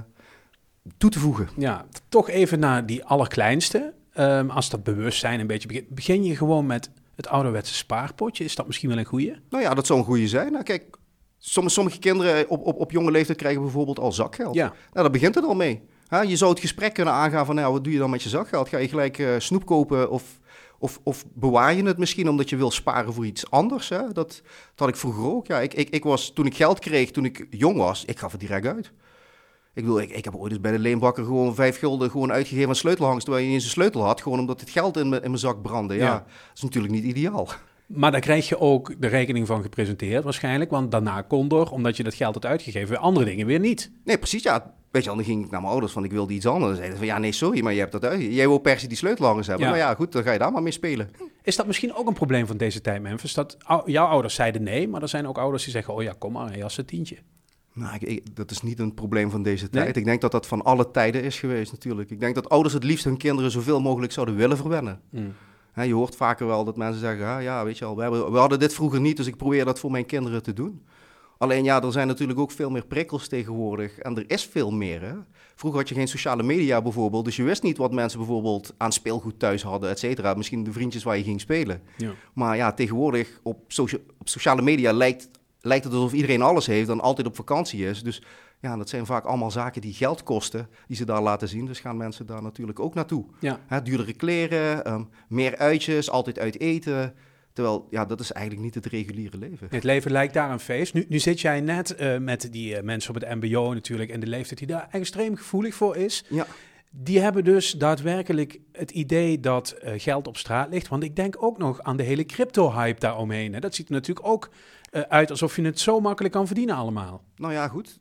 toe 0.97 1.09
te 1.09 1.19
voegen. 1.19 1.49
Ja, 1.57 1.85
toch 2.09 2.29
even 2.29 2.59
naar 2.59 2.85
die 2.85 3.05
allerkleinste. 3.05 3.93
Um, 4.19 4.49
als 4.49 4.69
dat 4.69 4.83
bewustzijn 4.83 5.39
een 5.39 5.47
beetje 5.47 5.67
begint, 5.67 5.89
begin 5.89 6.23
je 6.23 6.35
gewoon 6.35 6.65
met 6.65 6.89
het 7.15 7.27
ouderwetse 7.27 7.73
spaarpotje. 7.73 8.43
Is 8.43 8.55
dat 8.55 8.67
misschien 8.67 8.89
wel 8.89 8.97
een 8.97 9.05
goede? 9.05 9.39
Nou 9.49 9.63
ja, 9.63 9.73
dat 9.73 9.85
zou 9.85 9.99
een 9.99 10.05
goede 10.05 10.27
zijn. 10.27 10.51
Nou, 10.51 10.63
kijk, 10.63 10.97
sommige, 11.37 11.75
sommige 11.75 11.99
kinderen 11.99 12.49
op, 12.49 12.65
op, 12.65 12.79
op 12.79 12.91
jonge 12.91 13.11
leeftijd 13.11 13.37
krijgen 13.37 13.61
bijvoorbeeld 13.61 13.99
al 13.99 14.11
zakgeld. 14.11 14.55
Ja. 14.55 14.65
Nou, 14.67 14.75
daar 14.91 15.11
begint 15.11 15.35
het 15.35 15.45
al 15.45 15.55
mee. 15.55 15.81
Ha, 16.07 16.21
je 16.21 16.35
zou 16.35 16.51
het 16.51 16.59
gesprek 16.59 16.93
kunnen 16.93 17.13
aangaan 17.13 17.45
van, 17.45 17.55
nou, 17.55 17.73
wat 17.73 17.83
doe 17.83 17.93
je 17.93 17.99
dan 17.99 18.09
met 18.09 18.23
je 18.23 18.29
zakgeld? 18.29 18.69
Ga 18.69 18.77
je 18.77 18.87
gelijk 18.87 19.17
uh, 19.17 19.35
snoep 19.37 19.65
kopen 19.65 20.09
of, 20.09 20.39
of, 20.79 20.99
of 21.03 21.25
bewaar 21.33 21.73
je 21.73 21.83
het 21.83 21.97
misschien 21.97 22.29
omdat 22.29 22.49
je 22.49 22.55
wil 22.55 22.71
sparen 22.71 23.13
voor 23.13 23.25
iets 23.25 23.49
anders? 23.49 23.89
Hè? 23.89 24.01
Dat, 24.01 24.13
dat 24.13 24.41
had 24.75 24.87
ik 24.87 24.95
vroeger 24.95 25.23
ook. 25.23 25.47
Ja, 25.47 25.59
ik, 25.59 25.73
ik, 25.73 25.89
ik 25.89 26.03
was, 26.03 26.31
toen 26.33 26.45
ik 26.45 26.55
geld 26.55 26.79
kreeg, 26.79 27.11
toen 27.11 27.25
ik 27.25 27.47
jong 27.49 27.77
was, 27.77 28.05
ik 28.05 28.19
gaf 28.19 28.31
het 28.31 28.39
direct 28.41 28.65
uit. 28.65 28.91
Ik 29.73 29.83
bedoel, 29.83 30.01
ik, 30.01 30.09
ik 30.11 30.23
heb 30.25 30.35
ooit 30.35 30.51
eens 30.51 30.61
bij 30.61 30.71
de 30.71 30.79
leenbakker 30.79 31.23
gewoon 31.23 31.55
vijf 31.55 31.79
gulden 31.79 32.09
gewoon 32.11 32.31
uitgegeven 32.31 32.69
aan 32.69 32.75
sleutelhangst, 32.75 33.23
terwijl 33.25 33.43
je 33.43 33.49
niet 33.51 33.59
eens 33.61 33.65
een 33.69 33.75
sleutel 33.75 34.03
had, 34.03 34.21
gewoon 34.21 34.39
omdat 34.39 34.59
het 34.59 34.69
geld 34.69 34.97
in 34.97 35.09
mijn, 35.09 35.21
in 35.21 35.27
mijn 35.27 35.41
zak 35.41 35.61
brandde. 35.61 35.95
Ja, 35.95 36.03
Ja. 36.05 36.13
dat 36.13 36.25
is 36.55 36.61
natuurlijk 36.61 36.93
niet 36.93 37.03
ideaal. 37.03 37.47
Maar 37.87 38.11
daar 38.11 38.19
krijg 38.21 38.49
je 38.49 38.59
ook 38.59 38.95
de 38.99 39.07
rekening 39.07 39.47
van 39.47 39.61
gepresenteerd 39.61 40.23
waarschijnlijk. 40.23 40.71
Want 40.71 40.91
daarna 40.91 41.21
kon 41.21 41.49
er, 41.49 41.71
omdat 41.71 41.97
je 41.97 42.03
dat 42.03 42.13
geld 42.13 42.33
had 42.33 42.45
uitgegeven, 42.45 42.89
weer 42.89 42.97
andere 42.97 43.25
dingen 43.25 43.45
weer 43.45 43.59
niet. 43.59 43.91
Nee, 44.03 44.17
precies, 44.17 44.43
ja. 44.43 44.73
Weet 44.91 45.03
je 45.03 45.09
dan 45.09 45.23
ging 45.23 45.45
ik 45.45 45.51
naar 45.51 45.59
mijn 45.61 45.71
ouders 45.71 45.93
van 45.93 46.03
ik 46.03 46.11
wilde 46.11 46.33
iets 46.33 46.45
anders. 46.45 46.73
Zeiden 46.77 46.91
ze 46.97 47.03
van 47.05 47.13
ja, 47.13 47.17
nee, 47.19 47.31
sorry, 47.31 47.63
maar 47.63 47.73
je 47.73 47.79
hebt 47.79 47.91
dat 47.91 48.05
uit. 48.05 48.21
Jij 48.21 48.47
wil 48.47 48.57
per 48.57 48.79
se 48.79 48.87
die 48.87 48.97
sleutelhangers 48.97 49.47
hebben. 49.47 49.65
Ja. 49.65 49.71
Maar 49.71 49.79
ja, 49.81 49.93
goed, 49.93 50.11
dan 50.11 50.23
ga 50.23 50.31
je 50.31 50.39
daar 50.39 50.51
maar 50.51 50.63
mee 50.63 50.71
spelen. 50.71 51.09
Is 51.43 51.55
dat 51.55 51.67
misschien 51.67 51.93
ook 51.93 52.07
een 52.07 52.13
probleem 52.13 52.47
van 52.47 52.57
deze 52.57 52.81
tijd, 52.81 53.01
Memphis? 53.01 53.33
Dat 53.33 53.57
ou- 53.63 53.91
jouw 53.91 54.05
ouders 54.07 54.35
zeiden 54.35 54.63
nee, 54.63 54.87
maar 54.87 55.01
er 55.01 55.09
zijn 55.09 55.27
ook 55.27 55.37
ouders 55.37 55.63
die 55.63 55.71
zeggen... 55.73 55.93
oh 55.93 56.03
ja, 56.03 56.13
kom 56.17 56.31
maar, 56.31 56.57
je 56.57 56.63
als 56.63 56.77
een 56.77 56.85
tientje. 56.85 57.17
Nou, 57.81 57.95
ik, 57.95 58.01
ik- 58.01 58.35
dat 58.35 58.51
is 58.51 58.61
niet 58.61 58.79
een 58.79 58.93
probleem 58.93 59.29
van 59.29 59.43
deze 59.43 59.67
Nee? 59.71 59.83
tijd. 59.83 59.97
Ik 59.97 60.05
denk 60.05 60.21
dat 60.21 60.31
dat 60.31 60.47
van 60.47 60.61
alle 60.63 60.91
tijden 60.91 61.23
is 61.23 61.39
geweest 61.39 61.71
natuurlijk. 61.71 62.09
Ik 62.09 62.19
denk 62.19 62.35
dat 62.35 62.49
ouders 62.49 62.73
het 62.73 62.83
liefst 62.83 63.03
hun 63.03 63.17
kinderen 63.17 63.51
zoveel 63.51 63.81
mogelijk 63.81 64.11
zouden 64.11 64.35
willen 64.35 64.57
verwennen. 64.57 65.01
Mm. 65.09 65.33
Je 65.83 65.93
hoort 65.93 66.15
vaker 66.15 66.47
wel 66.47 66.63
dat 66.63 66.77
mensen 66.77 66.99
zeggen, 66.99 67.27
ah, 67.27 67.41
ja, 67.43 67.63
weet 67.65 67.77
je 67.77 67.85
wel, 67.85 67.95
we, 67.95 68.01
hebben, 68.01 68.31
we 68.31 68.37
hadden 68.37 68.59
dit 68.59 68.73
vroeger 68.73 69.01
niet, 69.01 69.17
dus 69.17 69.27
ik 69.27 69.37
probeer 69.37 69.65
dat 69.65 69.79
voor 69.79 69.91
mijn 69.91 70.05
kinderen 70.05 70.43
te 70.43 70.53
doen. 70.53 70.81
Alleen 71.37 71.63
ja, 71.63 71.81
er 71.83 71.91
zijn 71.91 72.07
natuurlijk 72.07 72.39
ook 72.39 72.51
veel 72.51 72.69
meer 72.69 72.85
prikkels 72.85 73.27
tegenwoordig 73.27 73.97
en 73.97 74.17
er 74.17 74.23
is 74.27 74.45
veel 74.45 74.71
meer. 74.71 75.01
Hè? 75.01 75.13
Vroeger 75.55 75.79
had 75.79 75.89
je 75.89 75.95
geen 75.95 76.07
sociale 76.07 76.43
media 76.43 76.81
bijvoorbeeld, 76.81 77.25
dus 77.25 77.35
je 77.35 77.43
wist 77.43 77.63
niet 77.63 77.77
wat 77.77 77.91
mensen 77.91 78.19
bijvoorbeeld 78.19 78.73
aan 78.77 78.91
speelgoed 78.91 79.39
thuis 79.39 79.63
hadden, 79.63 79.89
et 79.89 79.99
cetera. 79.99 80.33
Misschien 80.33 80.63
de 80.63 80.71
vriendjes 80.71 81.03
waar 81.03 81.17
je 81.17 81.23
ging 81.23 81.41
spelen. 81.41 81.81
Ja. 81.97 82.11
Maar 82.33 82.55
ja, 82.55 82.73
tegenwoordig 82.73 83.39
op, 83.43 83.57
socia- 83.67 83.97
op 84.19 84.29
sociale 84.29 84.61
media 84.61 84.91
lijkt, 84.93 85.29
lijkt 85.61 85.83
het 85.83 85.93
alsof 85.93 86.13
iedereen 86.13 86.41
alles 86.41 86.65
heeft 86.65 86.89
en 86.89 87.01
altijd 87.01 87.27
op 87.27 87.35
vakantie 87.35 87.85
is. 87.85 88.03
Dus 88.03 88.21
ja, 88.59 88.77
dat 88.77 88.89
zijn 88.89 89.05
vaak 89.05 89.25
allemaal 89.25 89.51
zaken 89.51 89.81
die 89.81 89.93
geld 89.93 90.23
kosten, 90.23 90.67
die 90.87 90.97
ze 90.97 91.05
daar 91.05 91.21
laten 91.21 91.47
zien. 91.47 91.65
Dus 91.65 91.79
gaan 91.79 91.97
mensen 91.97 92.25
daar 92.25 92.41
natuurlijk 92.41 92.79
ook 92.79 92.93
naartoe. 92.93 93.25
Ja. 93.39 93.59
Hè, 93.67 93.81
duurdere 93.81 94.13
kleren, 94.13 94.85
ehm, 94.85 95.03
meer 95.27 95.57
uitjes, 95.57 96.09
altijd 96.09 96.39
uit 96.39 96.59
eten. 96.59 97.13
Terwijl, 97.53 97.87
ja, 97.89 98.05
dat 98.05 98.19
is 98.19 98.31
eigenlijk 98.31 98.65
niet 98.65 98.75
het 98.75 98.85
reguliere 98.85 99.37
leven. 99.37 99.67
Het 99.69 99.83
leven 99.83 100.11
lijkt 100.11 100.33
daar 100.33 100.51
een 100.51 100.59
feest. 100.59 100.93
Nu, 100.93 101.05
nu 101.09 101.19
zit 101.19 101.41
jij 101.41 101.61
net 101.61 101.95
eh, 101.95 102.17
met 102.17 102.47
die 102.51 102.75
eh, 102.75 102.83
mensen 102.83 103.15
op 103.15 103.21
het 103.21 103.41
mbo 103.41 103.73
natuurlijk... 103.73 104.09
en 104.09 104.19
de 104.19 104.27
leeftijd 104.27 104.59
die 104.59 104.67
daar 104.67 104.87
extreem 104.91 105.35
gevoelig 105.35 105.75
voor 105.75 105.95
is. 105.95 106.25
Ja, 106.29 106.47
Die 106.93 107.19
hebben 107.19 107.43
dus 107.43 107.71
daadwerkelijk 107.71 108.59
het 108.71 108.91
idee 108.91 109.39
dat 109.39 109.69
eh, 109.71 109.93
geld 109.97 110.27
op 110.27 110.37
straat 110.37 110.69
ligt. 110.69 110.87
Want 110.87 111.03
ik 111.03 111.15
denk 111.15 111.35
ook 111.43 111.57
nog 111.57 111.81
aan 111.81 111.97
de 111.97 112.03
hele 112.03 112.25
crypto-hype 112.25 112.99
daaromheen. 112.99 113.53
Hè. 113.53 113.59
Dat 113.59 113.75
ziet 113.75 113.87
er 113.87 113.93
natuurlijk 113.93 114.27
ook 114.27 114.49
eh, 114.91 115.01
uit 115.01 115.29
alsof 115.29 115.55
je 115.55 115.61
het 115.61 115.79
zo 115.79 115.99
makkelijk 115.99 116.33
kan 116.33 116.45
verdienen 116.47 116.75
allemaal. 116.75 117.23
nou 117.35 117.53
ja, 117.53 117.67
goed. 117.67 117.99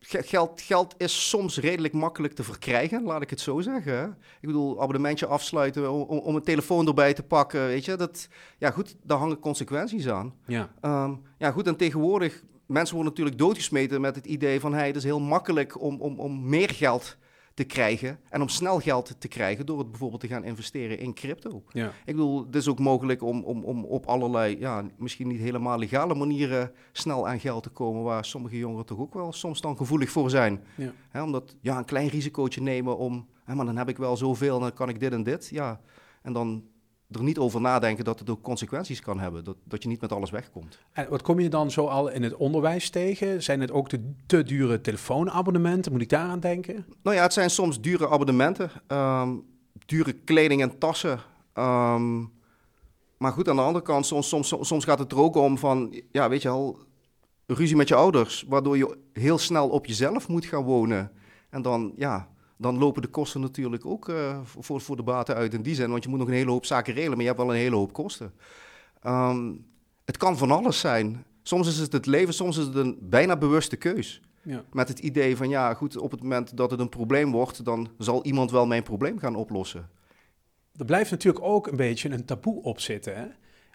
Ge- 0.00 0.22
Geld, 0.22 0.60
geld 0.60 0.94
is 0.98 1.28
soms 1.28 1.58
redelijk 1.58 1.94
makkelijk 1.94 2.34
te 2.34 2.42
verkrijgen, 2.42 3.02
laat 3.02 3.22
ik 3.22 3.30
het 3.30 3.40
zo 3.40 3.60
zeggen. 3.60 4.16
Ik 4.40 4.46
bedoel, 4.46 4.80
abonnementje 4.80 5.26
afsluiten 5.26 5.92
om, 5.92 6.00
om- 6.02 6.18
om 6.18 6.34
een 6.36 6.42
telefoon 6.42 6.86
erbij 6.86 7.14
te 7.14 7.22
pakken, 7.22 7.66
weet 7.66 7.84
je. 7.84 7.96
Dat, 7.96 8.28
ja 8.58 8.70
goed, 8.70 8.96
daar 9.02 9.18
hangen 9.18 9.38
consequenties 9.38 10.08
aan. 10.08 10.34
Ja, 10.46 10.70
Ehm, 10.80 11.14
ja, 11.38 11.50
goed, 11.50 11.66
en 11.66 11.76
tegenwoordig, 11.76 12.42
mensen 12.66 12.94
worden 12.94 13.12
natuurlijk 13.12 13.38
doodgesmeten 13.38 14.00
met 14.00 14.14
het 14.14 14.26
idee 14.26 14.60
van, 14.60 14.74
hey, 14.74 14.86
het 14.86 14.96
is 14.96 15.04
heel 15.04 15.20
makkelijk 15.20 15.80
om, 15.80 16.00
om, 16.00 16.20
om 16.20 16.48
meer 16.48 16.70
geld 16.70 17.16
te 17.58 17.64
krijgen 17.64 18.18
en 18.28 18.40
om 18.40 18.48
snel 18.48 18.80
geld 18.80 19.14
te 19.18 19.28
krijgen 19.28 19.66
door 19.66 19.78
het 19.78 19.90
bijvoorbeeld 19.90 20.20
te 20.20 20.26
gaan 20.26 20.44
investeren 20.44 20.98
in 20.98 21.14
crypto. 21.14 21.62
ja. 21.72 21.86
Ik 21.86 22.14
bedoel, 22.14 22.46
het 22.46 22.54
is 22.54 22.68
ook 22.68 22.78
mogelijk 22.78 23.22
om, 23.22 23.42
om, 23.44 23.64
om 23.64 23.84
op 23.84 24.06
allerlei, 24.06 24.58
ja, 24.58 24.84
misschien 24.96 25.28
niet 25.28 25.40
helemaal 25.40 25.78
legale 25.78 26.14
manieren 26.14 26.72
snel 26.92 27.28
aan 27.28 27.40
geld 27.40 27.62
te 27.62 27.68
komen, 27.68 28.02
waar 28.02 28.24
sommige 28.24 28.58
jongeren 28.58 28.86
toch 28.86 28.98
ook 28.98 29.14
wel 29.14 29.32
soms 29.32 29.60
dan 29.60 29.76
gevoelig 29.76 30.10
voor 30.10 30.30
zijn. 30.30 30.64
Ja. 31.12 31.24
Omdat, 31.24 31.56
ja, 31.60 31.78
een 31.78 31.84
klein 31.84 32.08
risicootje 32.08 32.60
nemen 32.60 32.96
om, 32.96 33.26
hè, 33.44 33.54
maar 33.54 33.66
dan 33.66 33.76
heb 33.76 33.88
ik 33.88 33.96
wel 33.96 34.16
zoveel 34.16 34.58
dan 34.58 34.72
kan 34.72 34.88
ik 34.88 35.00
dit 35.00 35.12
en 35.12 35.22
dit, 35.22 35.48
ja. 35.48 35.80
En 36.22 36.32
dan 36.32 36.64
er 37.10 37.22
niet 37.22 37.38
over 37.38 37.60
nadenken 37.60 38.04
dat 38.04 38.18
het 38.18 38.30
ook 38.30 38.42
consequenties 38.42 39.00
kan 39.00 39.20
hebben, 39.20 39.44
dat, 39.44 39.56
dat 39.64 39.82
je 39.82 39.88
niet 39.88 40.00
met 40.00 40.12
alles 40.12 40.30
wegkomt. 40.30 40.78
En 40.92 41.08
wat 41.08 41.22
kom 41.22 41.40
je 41.40 41.48
dan 41.48 41.70
zo 41.70 41.86
al 41.86 42.08
in 42.08 42.22
het 42.22 42.34
onderwijs 42.34 42.90
tegen? 42.90 43.42
Zijn 43.42 43.60
het 43.60 43.70
ook 43.70 43.88
de 43.90 44.12
te 44.26 44.42
dure 44.42 44.80
telefoonabonnementen? 44.80 45.92
Moet 45.92 46.00
ik 46.00 46.08
daaraan 46.08 46.40
denken? 46.40 46.86
Nou 47.02 47.16
ja, 47.16 47.22
het 47.22 47.32
zijn 47.32 47.50
soms 47.50 47.80
dure 47.80 48.08
abonnementen, 48.08 48.70
ehm, 48.86 49.34
dure 49.86 50.12
kleding 50.12 50.62
en 50.62 50.78
tassen. 50.78 51.20
ehm, 51.52 52.18
maar 53.18 53.32
goed, 53.32 53.48
aan 53.48 53.56
de 53.56 53.62
andere 53.62 53.84
kant, 53.84 54.06
soms, 54.06 54.28
soms, 54.28 54.54
soms 54.60 54.84
gaat 54.84 54.98
het 54.98 55.12
er 55.12 55.18
ook 55.18 55.36
om 55.36 55.58
van, 55.58 56.02
ja, 56.10 56.28
weet 56.28 56.42
je 56.42 56.48
wel, 56.48 56.78
ruzie 57.46 57.76
met 57.76 57.88
je 57.88 57.94
ouders, 57.94 58.44
waardoor 58.48 58.76
je 58.76 58.98
heel 59.12 59.38
snel 59.38 59.68
op 59.68 59.86
jezelf 59.86 60.28
moet 60.28 60.44
gaan 60.44 60.62
wonen. 60.62 61.10
En 61.50 61.62
dan, 61.62 61.92
ja, 61.96 62.28
dan 62.58 62.78
lopen 62.78 63.02
de 63.02 63.08
kosten 63.08 63.40
natuurlijk 63.40 63.86
ook 63.86 64.08
eh, 64.08 64.38
voor, 64.44 64.80
voor 64.80 64.96
de 64.96 65.02
baten 65.02 65.34
uit 65.34 65.54
in 65.54 65.62
die 65.62 65.74
zin, 65.74 65.90
want 65.90 66.02
je 66.02 66.08
moet 66.08 66.18
nog 66.18 66.28
een 66.28 66.34
hele 66.34 66.50
hoop 66.50 66.64
zaken 66.64 66.94
regelen, 66.94 67.12
maar 67.12 67.26
je 67.26 67.32
hebt 67.32 67.42
wel 67.42 67.50
een 67.50 67.60
hele 67.60 67.76
hoop 67.76 67.92
kosten. 67.92 68.32
Ehm, 69.02 69.52
het 70.04 70.16
kan 70.16 70.38
van 70.38 70.50
alles 70.50 70.80
zijn. 70.80 71.24
Soms 71.42 71.68
is 71.68 71.78
het 71.78 71.92
het 71.92 72.06
leven, 72.06 72.34
soms 72.34 72.56
is 72.56 72.64
het 72.64 72.74
een 72.74 72.98
bijna 73.00 73.36
bewuste 73.36 73.76
keus. 73.76 74.20
Ja. 74.42 74.64
Met 74.72 74.88
het 74.88 74.98
idee 74.98 75.36
van 75.36 75.48
ja, 75.48 75.74
goed, 75.74 75.96
op 75.96 76.10
het 76.10 76.22
moment 76.22 76.56
dat 76.56 76.70
het 76.70 76.80
een 76.80 76.88
probleem 76.88 77.30
wordt, 77.30 77.64
dan 77.64 77.88
zal 77.98 78.24
iemand 78.24 78.50
wel 78.50 78.66
mijn 78.66 78.82
probleem 78.82 79.18
gaan 79.18 79.34
oplossen. 79.34 79.88
Er 80.76 80.84
blijft 80.84 81.10
natuurlijk 81.10 81.44
ook 81.44 81.66
een 81.66 81.76
beetje 81.76 82.10
een 82.10 82.24
taboe 82.24 82.62
op 82.62 82.80
zitten. 82.80 83.16
Hè? 83.16 83.26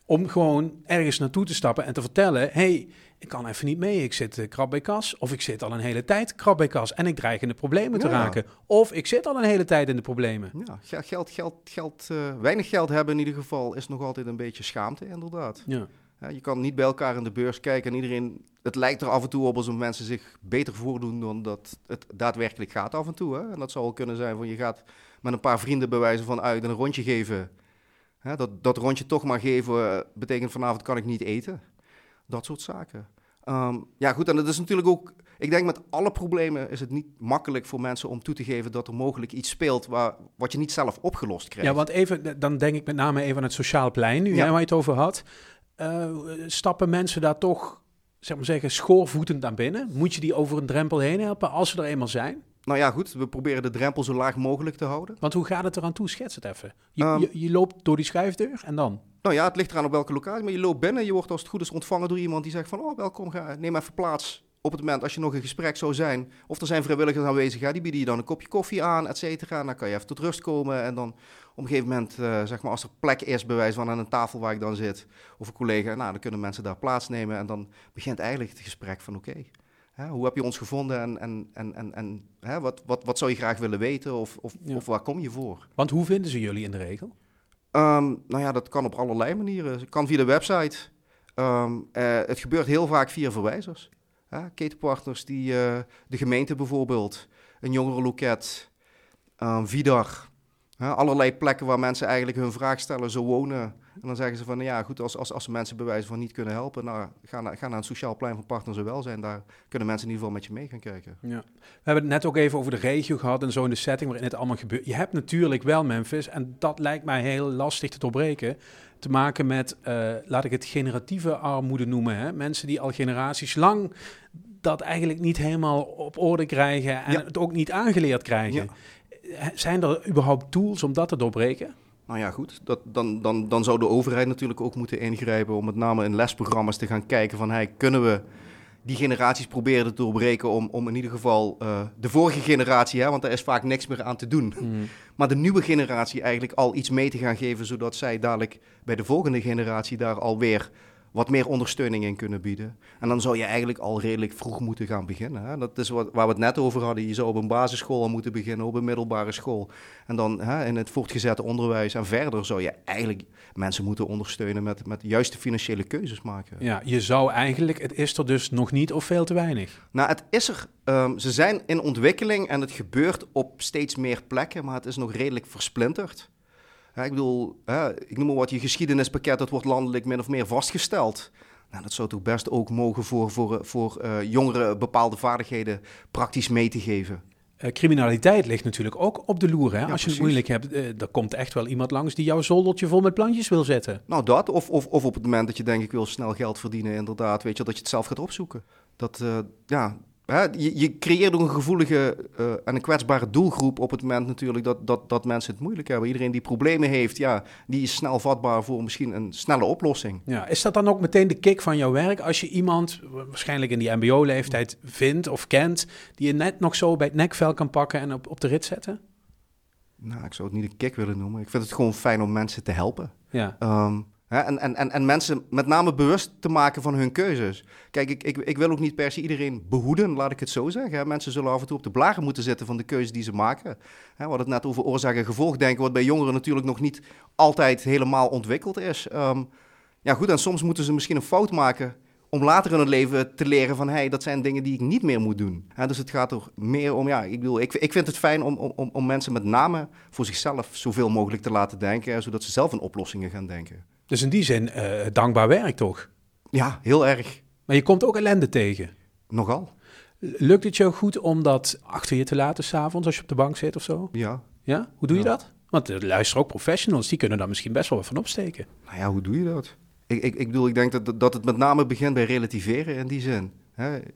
Om 0.05 0.27
gewoon 0.27 0.73
ergens 0.85 1.19
naartoe 1.19 1.45
te 1.45 1.53
stappen 1.53 1.85
en 1.85 1.93
te 1.93 2.01
vertellen: 2.01 2.49
hey, 2.51 2.87
ik 3.17 3.27
kan 3.29 3.47
even 3.47 3.65
niet 3.65 3.77
mee. 3.77 4.03
Ik 4.03 4.13
zit 4.13 4.37
eh, 4.37 4.47
krap 4.47 4.69
bij 4.69 4.81
kas. 4.81 5.17
Of 5.17 5.31
ik 5.31 5.41
zit 5.41 5.63
al 5.63 5.71
een 5.73 5.79
hele 5.79 6.05
tijd 6.05 6.35
krap 6.35 6.57
bij 6.57 6.67
kas 6.67 6.93
en 6.93 7.07
ik 7.07 7.15
dreig 7.15 7.41
in 7.41 7.47
de 7.47 7.53
problemen 7.53 7.99
te 7.99 8.07
Ja. 8.07 8.13
raken. 8.13 8.45
Of 8.65 8.91
ik 8.91 9.07
zit 9.07 9.27
al 9.27 9.37
een 9.37 9.43
hele 9.49 9.65
tijd 9.65 9.89
in 9.89 9.95
de 9.95 10.01
problemen. 10.01 10.51
Ja, 10.65 10.79
ge- 10.83 11.03
geld, 11.03 11.29
geld, 11.29 11.53
geld, 11.63 12.07
eh, 12.11 12.17
weinig 12.41 12.69
geld 12.69 12.89
hebben 12.89 13.13
in 13.13 13.19
ieder 13.25 13.33
geval 13.41 13.73
is 13.73 13.87
nog 13.87 14.01
altijd 14.01 14.27
een 14.27 14.35
beetje 14.35 14.63
schaamte, 14.63 15.07
inderdaad. 15.07 15.63
Ja. 15.67 15.87
Ja, 16.19 16.29
je 16.29 16.41
kan 16.41 16.59
niet 16.59 16.75
bij 16.75 16.85
elkaar 16.85 17.15
in 17.15 17.23
de 17.23 17.31
beurs 17.31 17.59
kijken 17.59 17.89
en 17.91 17.95
iedereen, 17.95 18.45
het 18.61 18.75
lijkt 18.75 19.01
er 19.01 19.09
af 19.09 19.23
en 19.23 19.29
toe 19.29 19.45
op 19.47 19.55
alsof 19.55 19.75
mensen 19.75 20.05
zich 20.05 20.37
beter 20.41 20.73
voordoen 20.73 21.19
dan 21.19 21.41
dat 21.41 21.77
het 21.87 22.05
daadwerkelijk 22.15 22.71
gaat 22.71 22.95
af 22.95 23.07
en 23.07 23.13
toe. 23.13 23.35
Hè? 23.35 23.51
En 23.51 23.59
dat 23.59 23.71
zou 23.71 23.83
wel 23.83 23.93
kunnen 23.93 24.15
zijn 24.15 24.37
van 24.37 24.47
je 24.47 24.55
gaat 24.55 24.83
met 25.21 25.33
een 25.33 25.39
paar 25.39 25.59
vrienden 25.59 25.89
bewijzen 25.89 26.25
van 26.25 26.41
uit 26.41 26.63
en 26.63 26.69
een 26.69 26.75
rondje 26.75 27.03
geven. 27.03 27.49
Hè, 28.23 28.35
dat, 28.35 28.63
dat 28.63 28.77
rondje 28.77 29.05
toch 29.05 29.23
maar 29.23 29.39
geven 29.39 29.91
eh, 29.91 29.99
betekent 30.13 30.51
vanavond 30.51 30.81
kan 30.81 30.97
ik 30.97 31.05
niet 31.05 31.21
eten. 31.21 31.61
Dat 32.25 32.45
soort 32.45 32.61
zaken. 32.61 33.07
Ehm, 33.43 33.79
ja, 33.97 34.13
goed, 34.13 34.29
en 34.29 34.35
dat 34.35 34.47
is 34.47 34.59
natuurlijk 34.59 34.87
ook. 34.87 35.13
Ik 35.37 35.49
denk 35.49 35.65
met 35.65 35.79
alle 35.89 36.11
problemen 36.11 36.69
is 36.69 36.79
het 36.79 36.89
niet 36.89 37.05
makkelijk 37.17 37.65
voor 37.65 37.81
mensen 37.81 38.09
om 38.09 38.21
toe 38.23 38.33
te 38.33 38.43
geven 38.43 38.71
dat 38.71 38.87
er 38.87 38.93
mogelijk 38.93 39.31
iets 39.31 39.49
speelt 39.49 39.85
waar, 39.85 40.15
wat 40.35 40.51
je 40.51 40.57
niet 40.57 40.71
zelf 40.71 40.97
opgelost 41.01 41.47
krijgt. 41.47 41.69
Ja, 41.69 41.75
want 41.75 41.89
even, 41.89 42.39
dan 42.39 42.57
denk 42.57 42.75
ik 42.75 42.85
met 42.85 42.95
name 42.95 43.21
even 43.21 43.37
aan 43.37 43.43
het 43.43 43.53
sociaal 43.53 43.91
plein, 43.91 44.23
nu 44.23 44.35
Ja. 44.35 44.43
hè, 44.43 44.49
waar 44.49 44.59
je 44.59 44.65
het 44.65 44.71
over 44.71 44.93
had. 44.93 45.23
Eh, 45.75 46.11
stappen 46.47 46.89
mensen 46.89 47.21
daar 47.21 47.37
toch, 47.37 47.81
zeg 48.19 48.37
maar 48.37 48.45
zeggen, 48.45 48.71
schoorvoetend 48.71 49.41
naar 49.41 49.53
binnen? 49.53 49.89
Moet 49.93 50.13
je 50.13 50.21
die 50.21 50.33
over 50.33 50.57
een 50.57 50.65
drempel 50.65 50.99
heen 50.99 51.19
helpen 51.19 51.49
als 51.51 51.69
ze 51.69 51.77
er 51.81 51.87
eenmaal 51.87 52.07
zijn? 52.07 52.43
Nou 52.63 52.79
ja, 52.79 52.91
goed, 52.91 53.13
we 53.13 53.27
proberen 53.27 53.61
de 53.61 53.69
drempel 53.69 54.03
zo 54.03 54.13
laag 54.13 54.35
mogelijk 54.35 54.75
te 54.75 54.85
houden. 54.85 55.15
Want 55.19 55.33
hoe 55.33 55.45
gaat 55.45 55.63
het 55.63 55.77
eraan 55.77 55.93
toe? 55.93 56.09
Schets 56.09 56.35
het 56.35 56.45
even. 56.45 56.73
Je, 56.91 57.03
Ehm. 57.03 57.19
je, 57.19 57.29
je 57.31 57.51
loopt 57.51 57.83
door 57.85 57.95
die 57.95 58.05
schuifdeur 58.05 58.61
en 58.65 58.75
dan? 58.75 59.01
Nou 59.21 59.35
ja, 59.35 59.43
het 59.43 59.55
ligt 59.55 59.71
eraan 59.71 59.85
op 59.85 59.91
welke 59.91 60.13
locatie, 60.13 60.43
maar 60.43 60.51
je 60.53 60.59
loopt 60.59 60.79
binnen. 60.79 61.05
Je 61.05 61.13
wordt 61.13 61.31
als 61.31 61.41
het 61.41 61.49
goed 61.49 61.61
is 61.61 61.71
ontvangen 61.71 62.07
door 62.07 62.19
iemand 62.19 62.43
die 62.43 62.51
zegt 62.51 62.69
van, 62.69 62.79
oh 62.79 62.97
welkom, 62.97 63.29
ga, 63.29 63.55
neem 63.59 63.75
even 63.75 63.93
plaats. 63.93 64.51
Op 64.61 64.71
het 64.71 64.79
moment 64.81 65.03
als 65.03 65.13
je 65.13 65.19
nog 65.19 65.33
een 65.33 65.41
gesprek 65.41 65.77
zou 65.77 65.93
zijn, 65.93 66.31
of 66.47 66.61
er 66.61 66.67
zijn 66.67 66.83
vrijwilligers 66.83 67.25
aanwezig, 67.25 67.61
ja, 67.61 67.71
die 67.71 67.81
bieden 67.81 67.99
je 67.99 68.05
dan 68.05 68.17
een 68.17 68.23
kopje 68.23 68.47
koffie 68.47 68.83
aan, 68.83 69.07
et 69.07 69.17
cetera. 69.17 69.59
En 69.59 69.65
dan 69.65 69.75
kan 69.75 69.87
je 69.89 69.95
even 69.95 70.07
tot 70.07 70.19
rust 70.19 70.41
komen 70.41 70.83
en 70.83 70.95
dan 70.95 71.09
op 71.55 71.63
een 71.63 71.67
gegeven 71.67 71.87
moment, 71.89 72.19
eh, 72.19 72.43
zeg 72.43 72.61
maar, 72.61 72.71
als 72.71 72.83
er 72.83 72.89
plek 72.99 73.21
is, 73.21 73.45
bewijs 73.45 73.75
van 73.75 73.89
aan 73.89 73.99
een 73.99 74.07
tafel 74.07 74.39
waar 74.39 74.53
ik 74.53 74.59
dan 74.59 74.75
zit, 74.75 75.07
of 75.37 75.47
een 75.47 75.53
collega, 75.53 75.95
nou, 75.95 76.11
dan 76.11 76.19
kunnen 76.19 76.39
mensen 76.39 76.63
daar 76.63 76.77
plaatsnemen 76.77 77.37
en 77.37 77.45
dan 77.45 77.69
begint 77.93 78.19
eigenlijk 78.19 78.49
het 78.49 78.59
gesprek 78.59 79.01
van, 79.01 79.15
oké, 79.15 79.43
hè, 79.93 80.07
hoe 80.07 80.25
heb 80.25 80.35
je 80.35 80.43
ons 80.43 80.57
gevonden 80.57 81.01
en, 81.01 81.19
en, 81.19 81.49
en, 81.53 81.75
en, 81.75 81.93
en 81.93 82.27
hè, 82.39 82.59
wat, 82.59 82.81
wat, 82.85 83.03
wat 83.03 83.17
zou 83.17 83.31
je 83.31 83.37
graag 83.37 83.57
willen 83.57 83.79
weten 83.79 84.13
of, 84.13 84.37
of, 84.41 84.55
Ja. 84.63 84.75
of 84.75 84.85
waar 84.85 85.01
kom 85.01 85.19
je 85.19 85.29
voor? 85.31 85.67
Want 85.75 85.89
hoe 85.89 86.05
vinden 86.05 86.31
ze 86.31 86.39
jullie 86.39 86.63
in 86.63 86.71
de 86.71 86.77
regel? 86.77 87.15
Ehm, 87.71 88.05
nou 88.27 88.43
ja, 88.43 88.51
dat 88.51 88.69
kan 88.69 88.85
op 88.85 88.95
allerlei 88.95 89.35
manieren. 89.35 89.79
Het 89.79 89.89
kan 89.89 90.07
via 90.07 90.17
de 90.17 90.23
website. 90.23 90.77
Ehm, 91.35 91.73
eh, 91.91 92.19
het 92.25 92.39
gebeurt 92.39 92.67
heel 92.67 92.87
vaak 92.87 93.09
via 93.09 93.31
verwijzers. 93.31 93.89
Ketenpartners 94.53 95.25
die 95.25 95.65
eh, 95.65 95.79
de 96.07 96.17
gemeente 96.17 96.55
bijvoorbeeld, 96.55 97.27
een 97.61 97.71
jongerenloket, 97.71 98.69
ehm 99.35 99.65
Vidar. 99.65 100.29
Allerlei 100.77 101.33
plekken 101.33 101.65
waar 101.65 101.79
mensen 101.79 102.07
eigenlijk 102.07 102.37
hun 102.37 102.51
vraag 102.51 102.79
stellen, 102.79 103.09
zo 103.11 103.23
wonen. 103.23 103.75
En 104.01 104.07
dan 104.07 104.15
zeggen 104.15 104.37
ze 104.37 104.43
van, 104.43 104.59
ja 104.59 104.83
goed, 104.83 104.99
als, 104.99 105.17
als, 105.17 105.33
als 105.33 105.47
mensen 105.47 105.77
bewijzen 105.77 106.07
van 106.07 106.19
niet 106.19 106.31
kunnen 106.31 106.53
helpen, 106.53 106.85
nou, 106.85 107.07
ga, 107.25 107.41
naar, 107.41 107.57
ga 107.57 107.67
naar 107.67 107.77
een 107.77 107.83
sociaal 107.83 108.15
plein 108.17 108.35
van 108.35 108.45
partners 108.45 108.77
en 108.77 108.83
welzijn. 108.83 109.21
Daar 109.21 109.43
kunnen 109.67 109.87
mensen 109.87 110.07
in 110.07 110.13
ieder 110.13 110.27
geval 110.27 110.31
met 110.31 110.45
je 110.45 110.53
mee 110.53 110.67
gaan 110.67 110.79
kijken. 110.79 111.17
Ja. 111.21 111.43
We 111.59 111.63
hebben 111.83 112.03
het 112.03 112.13
net 112.13 112.25
ook 112.25 112.37
even 112.37 112.59
over 112.59 112.71
de 112.71 112.77
regio 112.77 113.17
gehad 113.17 113.43
en 113.43 113.51
zo 113.51 113.63
in 113.63 113.69
de 113.69 113.75
setting 113.75 114.09
waarin 114.09 114.27
het 114.29 114.37
allemaal 114.37 114.57
gebeurt. 114.57 114.85
Je 114.85 114.95
hebt 114.95 115.13
natuurlijk 115.13 115.63
wel 115.63 115.83
Memphis, 115.83 116.27
en 116.27 116.55
dat 116.59 116.79
lijkt 116.79 117.05
mij 117.05 117.21
heel 117.21 117.51
lastig 117.51 117.89
te 117.89 117.99
doorbreken, 117.99 118.57
te 118.99 119.09
maken 119.09 119.47
met, 119.47 119.75
eh, 119.81 120.13
laat 120.25 120.43
ik 120.43 120.51
het 120.51 120.65
generatieve 120.65 121.35
armoede 121.35 121.85
noemen. 121.85 122.15
Hè? 122.17 122.33
Mensen 122.33 122.67
die 122.67 122.81
al 122.81 122.91
generaties 122.91 123.55
lang 123.55 123.93
dat 124.61 124.81
eigenlijk 124.81 125.19
niet 125.19 125.37
helemaal 125.37 125.81
op 125.81 126.17
orde 126.17 126.45
krijgen 126.45 127.03
en 127.05 127.11
Ja. 127.11 127.23
het 127.23 127.37
ook 127.37 127.51
niet 127.51 127.71
aangeleerd 127.71 128.21
krijgen. 128.23 128.69
Zijn 129.53 129.83
er 129.83 130.07
überhaupt 130.07 130.51
tools 130.51 130.83
om 130.83 130.93
dat 130.93 131.07
te 131.07 131.17
doorbreken? 131.17 131.73
Nou 132.07 132.19
ja, 132.19 132.31
goed. 132.31 132.59
Dat, 132.63 132.79
dan, 132.83 133.21
dan, 133.21 133.49
dan 133.49 133.63
zou 133.63 133.79
de 133.79 133.87
overheid 133.87 134.27
natuurlijk 134.27 134.61
ook 134.61 134.75
moeten 134.75 134.99
ingrijpen 134.99 135.55
om 135.55 135.65
met 135.65 135.75
name 135.75 136.05
in 136.05 136.15
lesprogramma's 136.15 136.77
te 136.77 136.87
gaan 136.87 137.05
kijken 137.05 137.37
van 137.37 137.51
hey, 137.51 137.67
kunnen 137.67 138.03
we 138.03 138.21
die 138.85 138.95
generaties 138.95 139.47
proberen 139.47 139.85
te 139.85 139.93
doorbreken 139.93 140.49
om, 140.49 140.69
om 140.71 140.87
in 140.87 140.95
ieder 140.95 141.11
geval 141.11 141.55
eh, 141.59 141.81
de 141.99 142.09
vorige 142.09 142.39
generatie, 142.39 143.01
hè, 143.01 143.09
want 143.09 143.21
daar 143.21 143.31
is 143.31 143.41
vaak 143.41 143.63
niks 143.63 143.87
meer 143.87 144.03
aan 144.03 144.15
te 144.15 144.27
doen, 144.27 144.53
maar 145.15 145.27
de 145.27 145.35
nieuwe 145.35 145.61
generatie 145.61 146.21
eigenlijk 146.21 146.53
al 146.53 146.75
iets 146.75 146.89
mee 146.89 147.09
te 147.09 147.17
gaan 147.17 147.37
geven, 147.37 147.65
zodat 147.65 147.95
zij 147.95 148.19
dadelijk 148.19 148.59
bij 148.83 148.95
de 148.95 149.03
volgende 149.03 149.41
generatie 149.41 149.97
daar 149.97 150.19
alweer 150.19 150.69
wat 151.13 151.29
meer 151.29 151.47
ondersteuning 151.47 152.03
in 152.03 152.15
kunnen 152.15 152.41
bieden. 152.41 152.77
En 152.99 153.07
dan 153.07 153.21
zou 153.21 153.37
je 153.37 153.43
eigenlijk 153.43 153.77
al 153.77 154.01
redelijk 154.01 154.33
vroeg 154.33 154.59
moeten 154.59 154.87
gaan 154.87 155.05
beginnen. 155.05 155.45
Hè? 155.45 155.57
Dat 155.57 155.77
is 155.77 155.89
wat, 155.89 156.09
waar 156.13 156.25
we 156.25 156.31
het 156.31 156.41
net 156.41 156.57
over 156.57 156.83
hadden. 156.83 157.07
Je 157.07 157.13
zou 157.13 157.27
op 157.27 157.35
een 157.35 157.47
basisschool 157.47 158.01
al 158.01 158.09
moeten 158.09 158.31
beginnen, 158.31 158.65
op 158.65 158.75
een 158.75 158.83
middelbare 158.83 159.31
school. 159.31 159.69
En 160.07 160.15
dan 160.15 160.41
hè, 160.41 160.65
in 160.65 160.75
het 160.75 160.89
voortgezette 160.89 161.43
onderwijs 161.43 161.93
en 161.93 162.05
verder 162.05 162.45
zou 162.45 162.61
je 162.61 162.73
eigenlijk 162.85 163.23
mensen 163.53 163.83
moeten 163.83 164.07
ondersteunen 164.07 164.63
met, 164.63 164.87
met 164.87 165.01
juiste 165.03 165.37
financiële 165.37 165.83
keuzes 165.83 166.21
maken. 166.21 166.57
Ja, 166.59 166.81
je 166.85 167.01
zou 167.01 167.31
eigenlijk, 167.31 167.81
het 167.81 167.93
is 167.93 168.17
er 168.17 168.25
dus 168.25 168.49
nog 168.49 168.71
niet 168.71 168.93
of 168.93 169.03
veel 169.05 169.25
te 169.25 169.33
weinig. 169.33 169.87
Nou, 169.91 170.09
het 170.09 170.23
is 170.29 170.49
er. 170.49 170.65
ehm, 170.83 171.17
ze 171.17 171.31
zijn 171.31 171.61
in 171.65 171.81
ontwikkeling 171.81 172.47
en 172.47 172.61
het 172.61 172.71
gebeurt 172.71 173.25
op 173.31 173.61
steeds 173.61 173.95
meer 173.95 174.21
plekken, 174.27 174.65
maar 174.65 174.75
het 174.75 174.85
is 174.85 174.97
nog 174.97 175.13
redelijk 175.13 175.45
versplinterd. 175.45 176.31
Ja, 176.95 177.03
ik 177.03 177.09
bedoel, 177.09 177.61
ik 178.07 178.17
noem 178.17 178.27
maar 178.27 178.35
wat, 178.35 178.49
je 178.49 178.59
geschiedenispakket, 178.59 179.37
dat 179.37 179.49
wordt 179.49 179.65
landelijk 179.65 180.05
min 180.05 180.19
of 180.19 180.27
meer 180.27 180.47
vastgesteld. 180.47 181.31
Nou, 181.71 181.83
dat 181.83 181.93
zou 181.93 182.09
toch 182.09 182.21
best 182.21 182.49
ook 182.49 182.69
mogen 182.69 183.03
voor, 183.03 183.31
voor, 183.31 183.65
voor 183.65 183.97
eh, 183.97 184.23
jongeren 184.23 184.79
bepaalde 184.79 185.17
vaardigheden 185.17 185.81
praktisch 186.11 186.47
mee 186.47 186.69
te 186.69 186.79
geven. 186.79 187.23
Eh, 187.63 187.71
criminaliteit 187.71 188.45
ligt 188.45 188.63
natuurlijk 188.63 188.95
ook 188.99 189.23
op 189.27 189.39
de 189.39 189.49
loer. 189.49 189.73
Hè? 189.73 189.79
Ja, 189.79 189.91
Als 189.91 190.03
je 190.03 190.09
het 190.09 190.19
moeilijk 190.19 190.47
hebt, 190.47 190.71
eh, 190.71 191.01
er 191.01 191.07
komt 191.07 191.33
echt 191.33 191.53
wel 191.53 191.67
iemand 191.67 191.91
langs 191.91 192.15
die 192.15 192.25
jouw 192.25 192.41
zoldertje 192.41 192.87
vol 192.87 193.01
met 193.01 193.13
plantjes 193.13 193.49
wil 193.49 193.63
zetten. 193.63 194.01
Nou, 194.05 194.23
dat. 194.23 194.49
Of, 194.49 194.69
of, 194.69 194.85
of 194.85 195.05
op 195.05 195.13
het 195.13 195.23
moment 195.23 195.47
dat 195.47 195.57
je 195.57 195.63
denkt, 195.63 195.83
ik 195.83 195.91
wil 195.91 196.05
snel 196.05 196.33
geld 196.33 196.59
verdienen, 196.59 196.95
inderdaad, 196.95 197.43
weet 197.43 197.57
je, 197.57 197.63
dat 197.63 197.73
je 197.73 197.79
het 197.79 197.89
zelf 197.89 198.05
gaat 198.05 198.19
opzoeken. 198.19 198.63
Dat, 198.95 199.19
eh, 199.21 199.37
ja, 199.65 199.97
hè, 200.33 200.41
je, 200.57 200.79
je 200.79 200.97
creëert 200.97 201.33
ook 201.33 201.41
een 201.41 201.49
gevoelige 201.49 202.29
eh, 202.37 202.51
en 202.51 202.75
een 202.75 202.81
kwetsbare 202.81 203.29
doelgroep 203.29 203.79
op 203.79 203.91
het 203.91 204.01
moment 204.01 204.27
natuurlijk 204.27 204.63
dat, 204.63 204.87
dat, 204.87 205.09
dat 205.09 205.25
mensen 205.25 205.53
het 205.53 205.61
moeilijk 205.61 205.87
hebben. 205.87 206.07
Iedereen 206.07 206.31
die 206.31 206.41
problemen 206.41 206.89
heeft, 206.89 207.17
ja, 207.17 207.43
die 207.67 207.81
is 207.81 207.95
snel 207.95 208.19
vatbaar 208.19 208.63
voor 208.63 208.83
misschien 208.83 209.15
een 209.15 209.33
snelle 209.33 209.65
oplossing. 209.65 210.21
Ja, 210.25 210.47
is 210.47 210.61
dat 210.61 210.73
dan 210.73 210.87
ook 210.87 210.99
meteen 210.99 211.27
de 211.27 211.39
kick 211.39 211.61
van 211.61 211.77
jouw 211.77 211.91
werk? 211.91 212.19
Als 212.19 212.41
je 212.41 212.49
iemand, 212.49 212.99
waarschijnlijk 213.11 213.71
in 213.71 213.79
die 213.79 213.95
mbo-leeftijd, 213.95 214.77
vindt 214.83 215.27
of 215.27 215.47
kent, 215.47 215.87
die 216.15 216.27
je 216.27 216.33
net 216.33 216.59
nog 216.59 216.75
zo 216.75 216.95
bij 216.95 217.07
het 217.07 217.15
nekvel 217.15 217.53
kan 217.53 217.69
pakken 217.69 217.99
en 217.99 218.13
op, 218.13 218.27
op 218.27 218.39
de 218.39 218.47
rit 218.47 218.65
zetten? 218.65 219.01
Nou, 219.95 220.25
ik 220.25 220.33
zou 220.33 220.49
het 220.49 220.57
niet 220.57 220.71
een 220.71 220.77
kick 220.77 220.95
willen 220.95 221.17
noemen. 221.17 221.41
Ik 221.41 221.49
vind 221.49 221.63
het 221.63 221.73
gewoon 221.73 221.93
fijn 221.93 222.21
om 222.21 222.31
mensen 222.31 222.63
te 222.63 222.71
helpen. 222.71 223.11
Ja, 223.29 223.55
Ehm, 223.59 224.01
hè, 224.33 224.39
en, 224.39 224.59
en, 224.59 224.75
en, 224.75 224.91
en 224.91 225.05
mensen 225.05 225.45
met 225.49 225.67
name 225.67 225.93
bewust 225.93 226.31
te 226.39 226.49
maken 226.49 226.81
van 226.81 226.93
hun 226.93 227.11
keuzes. 227.11 227.65
Kijk, 227.91 228.09
ik, 228.09 228.23
ik, 228.23 228.37
ik 228.37 228.57
wil 228.57 228.69
ook 228.71 228.79
niet 228.79 228.95
per 228.95 229.11
se 229.11 229.21
iedereen 229.21 229.65
behoeden, 229.69 230.09
laat 230.09 230.31
ik 230.31 230.39
het 230.39 230.49
zo 230.49 230.69
zeggen. 230.69 230.97
hè. 230.97 231.05
Mensen 231.05 231.31
zullen 231.31 231.51
af 231.51 231.61
en 231.61 231.67
toe 231.67 231.77
op 231.77 231.83
de 231.83 231.91
blaren 231.91 232.23
moeten 232.23 232.43
zitten 232.43 232.65
van 232.65 232.77
de 232.77 232.83
keuzes 232.83 233.11
die 233.11 233.23
ze 233.23 233.31
maken. 233.31 233.69
Hè, 234.15 234.23
we 234.23 234.23
hadden 234.23 234.39
het 234.39 234.47
net 234.47 234.65
over 234.65 234.83
oorzaak 234.83 235.15
en 235.15 235.25
gevolg 235.25 235.57
denken, 235.57 235.83
wat 235.83 235.93
bij 235.93 236.03
jongeren 236.03 236.33
natuurlijk 236.33 236.65
nog 236.65 236.79
niet 236.79 237.01
altijd 237.35 237.83
helemaal 237.83 238.27
ontwikkeld 238.27 238.79
is. 238.79 239.07
Ehm, 239.07 239.43
ja 240.01 240.13
goed, 240.13 240.29
en 240.29 240.39
soms 240.39 240.63
moeten 240.63 240.83
ze 240.83 240.93
misschien 240.93 241.15
een 241.15 241.21
fout 241.21 241.51
maken 241.51 241.95
om 242.29 242.43
later 242.43 242.71
in 242.71 242.79
het 242.79 242.87
leven 242.87 243.35
te 243.35 243.45
leren 243.45 243.75
van... 243.75 243.89
hey, 243.89 244.09
dat 244.09 244.23
zijn 244.23 244.41
dingen 244.41 244.63
die 244.63 244.73
ik 244.73 244.79
niet 244.79 245.01
meer 245.01 245.21
moet 245.21 245.37
doen. 245.37 245.71
Dus 245.87 245.97
het 245.97 246.09
gaat 246.09 246.31
er 246.31 246.41
meer 246.55 246.93
om, 246.93 247.07
ja, 247.07 247.23
ik 247.23 247.39
bedoel, 247.39 247.59
ik, 247.59 247.73
ik 247.73 247.91
vind 247.91 248.07
het 248.07 248.17
fijn 248.17 248.43
om, 248.43 248.57
om, 248.57 248.89
om 248.93 249.05
mensen 249.05 249.33
met 249.33 249.43
name 249.43 249.87
voor 250.09 250.25
zichzelf 250.25 250.69
zoveel 250.71 251.09
mogelijk 251.09 251.41
te 251.41 251.51
laten 251.51 251.79
denken... 251.79 252.23
zodat 252.23 252.43
ze 252.43 252.51
zelf 252.51 252.71
in 252.71 252.79
oplossingen 252.79 253.29
gaan 253.29 253.47
denken. 253.47 253.92
Dus 254.05 254.21
in 254.21 254.29
die 254.29 254.43
zin 254.43 254.69
eh, 254.69 255.07
dankbaar 255.11 255.47
werk 255.47 255.75
toch? 255.75 256.09
Ja, 256.49 256.79
heel 256.81 257.07
erg. 257.07 257.41
Maar 257.65 257.75
je 257.75 257.81
komt 257.81 258.03
ook 258.03 258.15
ellende 258.15 258.49
tegen. 258.49 258.89
Nogal. 259.29 259.71
Lukt 260.19 260.63
het 260.63 260.77
jou 260.77 260.93
goed 260.93 261.19
om 261.19 261.43
dat 261.43 261.79
achter 261.83 262.17
je 262.17 262.23
te 262.23 262.35
laten 262.35 262.63
s'avonds 262.63 263.05
als 263.05 263.15
je 263.15 263.21
op 263.21 263.27
de 263.27 263.35
bank 263.35 263.57
zit 263.57 263.75
of 263.75 263.83
zo? 263.83 264.09
Ja. 264.11 264.41
Ja, 264.63 264.89
hoe 264.95 265.07
doe 265.07 265.17
je 265.17 265.23
dat? 265.23 265.51
Want 265.69 265.89
er 265.89 266.05
luisteren 266.05 266.43
ook 266.43 266.49
professionals, 266.49 267.07
die 267.07 267.17
kunnen 267.17 267.37
daar 267.37 267.47
misschien 267.47 267.73
best 267.73 267.89
wel 267.89 267.99
wat 267.99 268.07
van 268.07 268.17
opsteken. 268.17 268.65
Nou 268.85 268.97
ja, 268.97 269.11
hoe 269.11 269.21
doe 269.21 269.37
je 269.37 269.43
dat? 269.43 269.75
Ik, 270.07 270.23
ik, 270.23 270.35
ik 270.35 270.47
bedoel, 270.47 270.67
ik 270.67 270.75
denk 270.75 270.91
dat, 270.91 271.19
dat 271.19 271.33
het 271.33 271.45
met 271.45 271.57
name 271.57 271.85
begint 271.85 272.13
bij 272.13 272.23
relativeren 272.23 272.95
in 272.95 273.07
die 273.07 273.21
zin. 273.21 273.51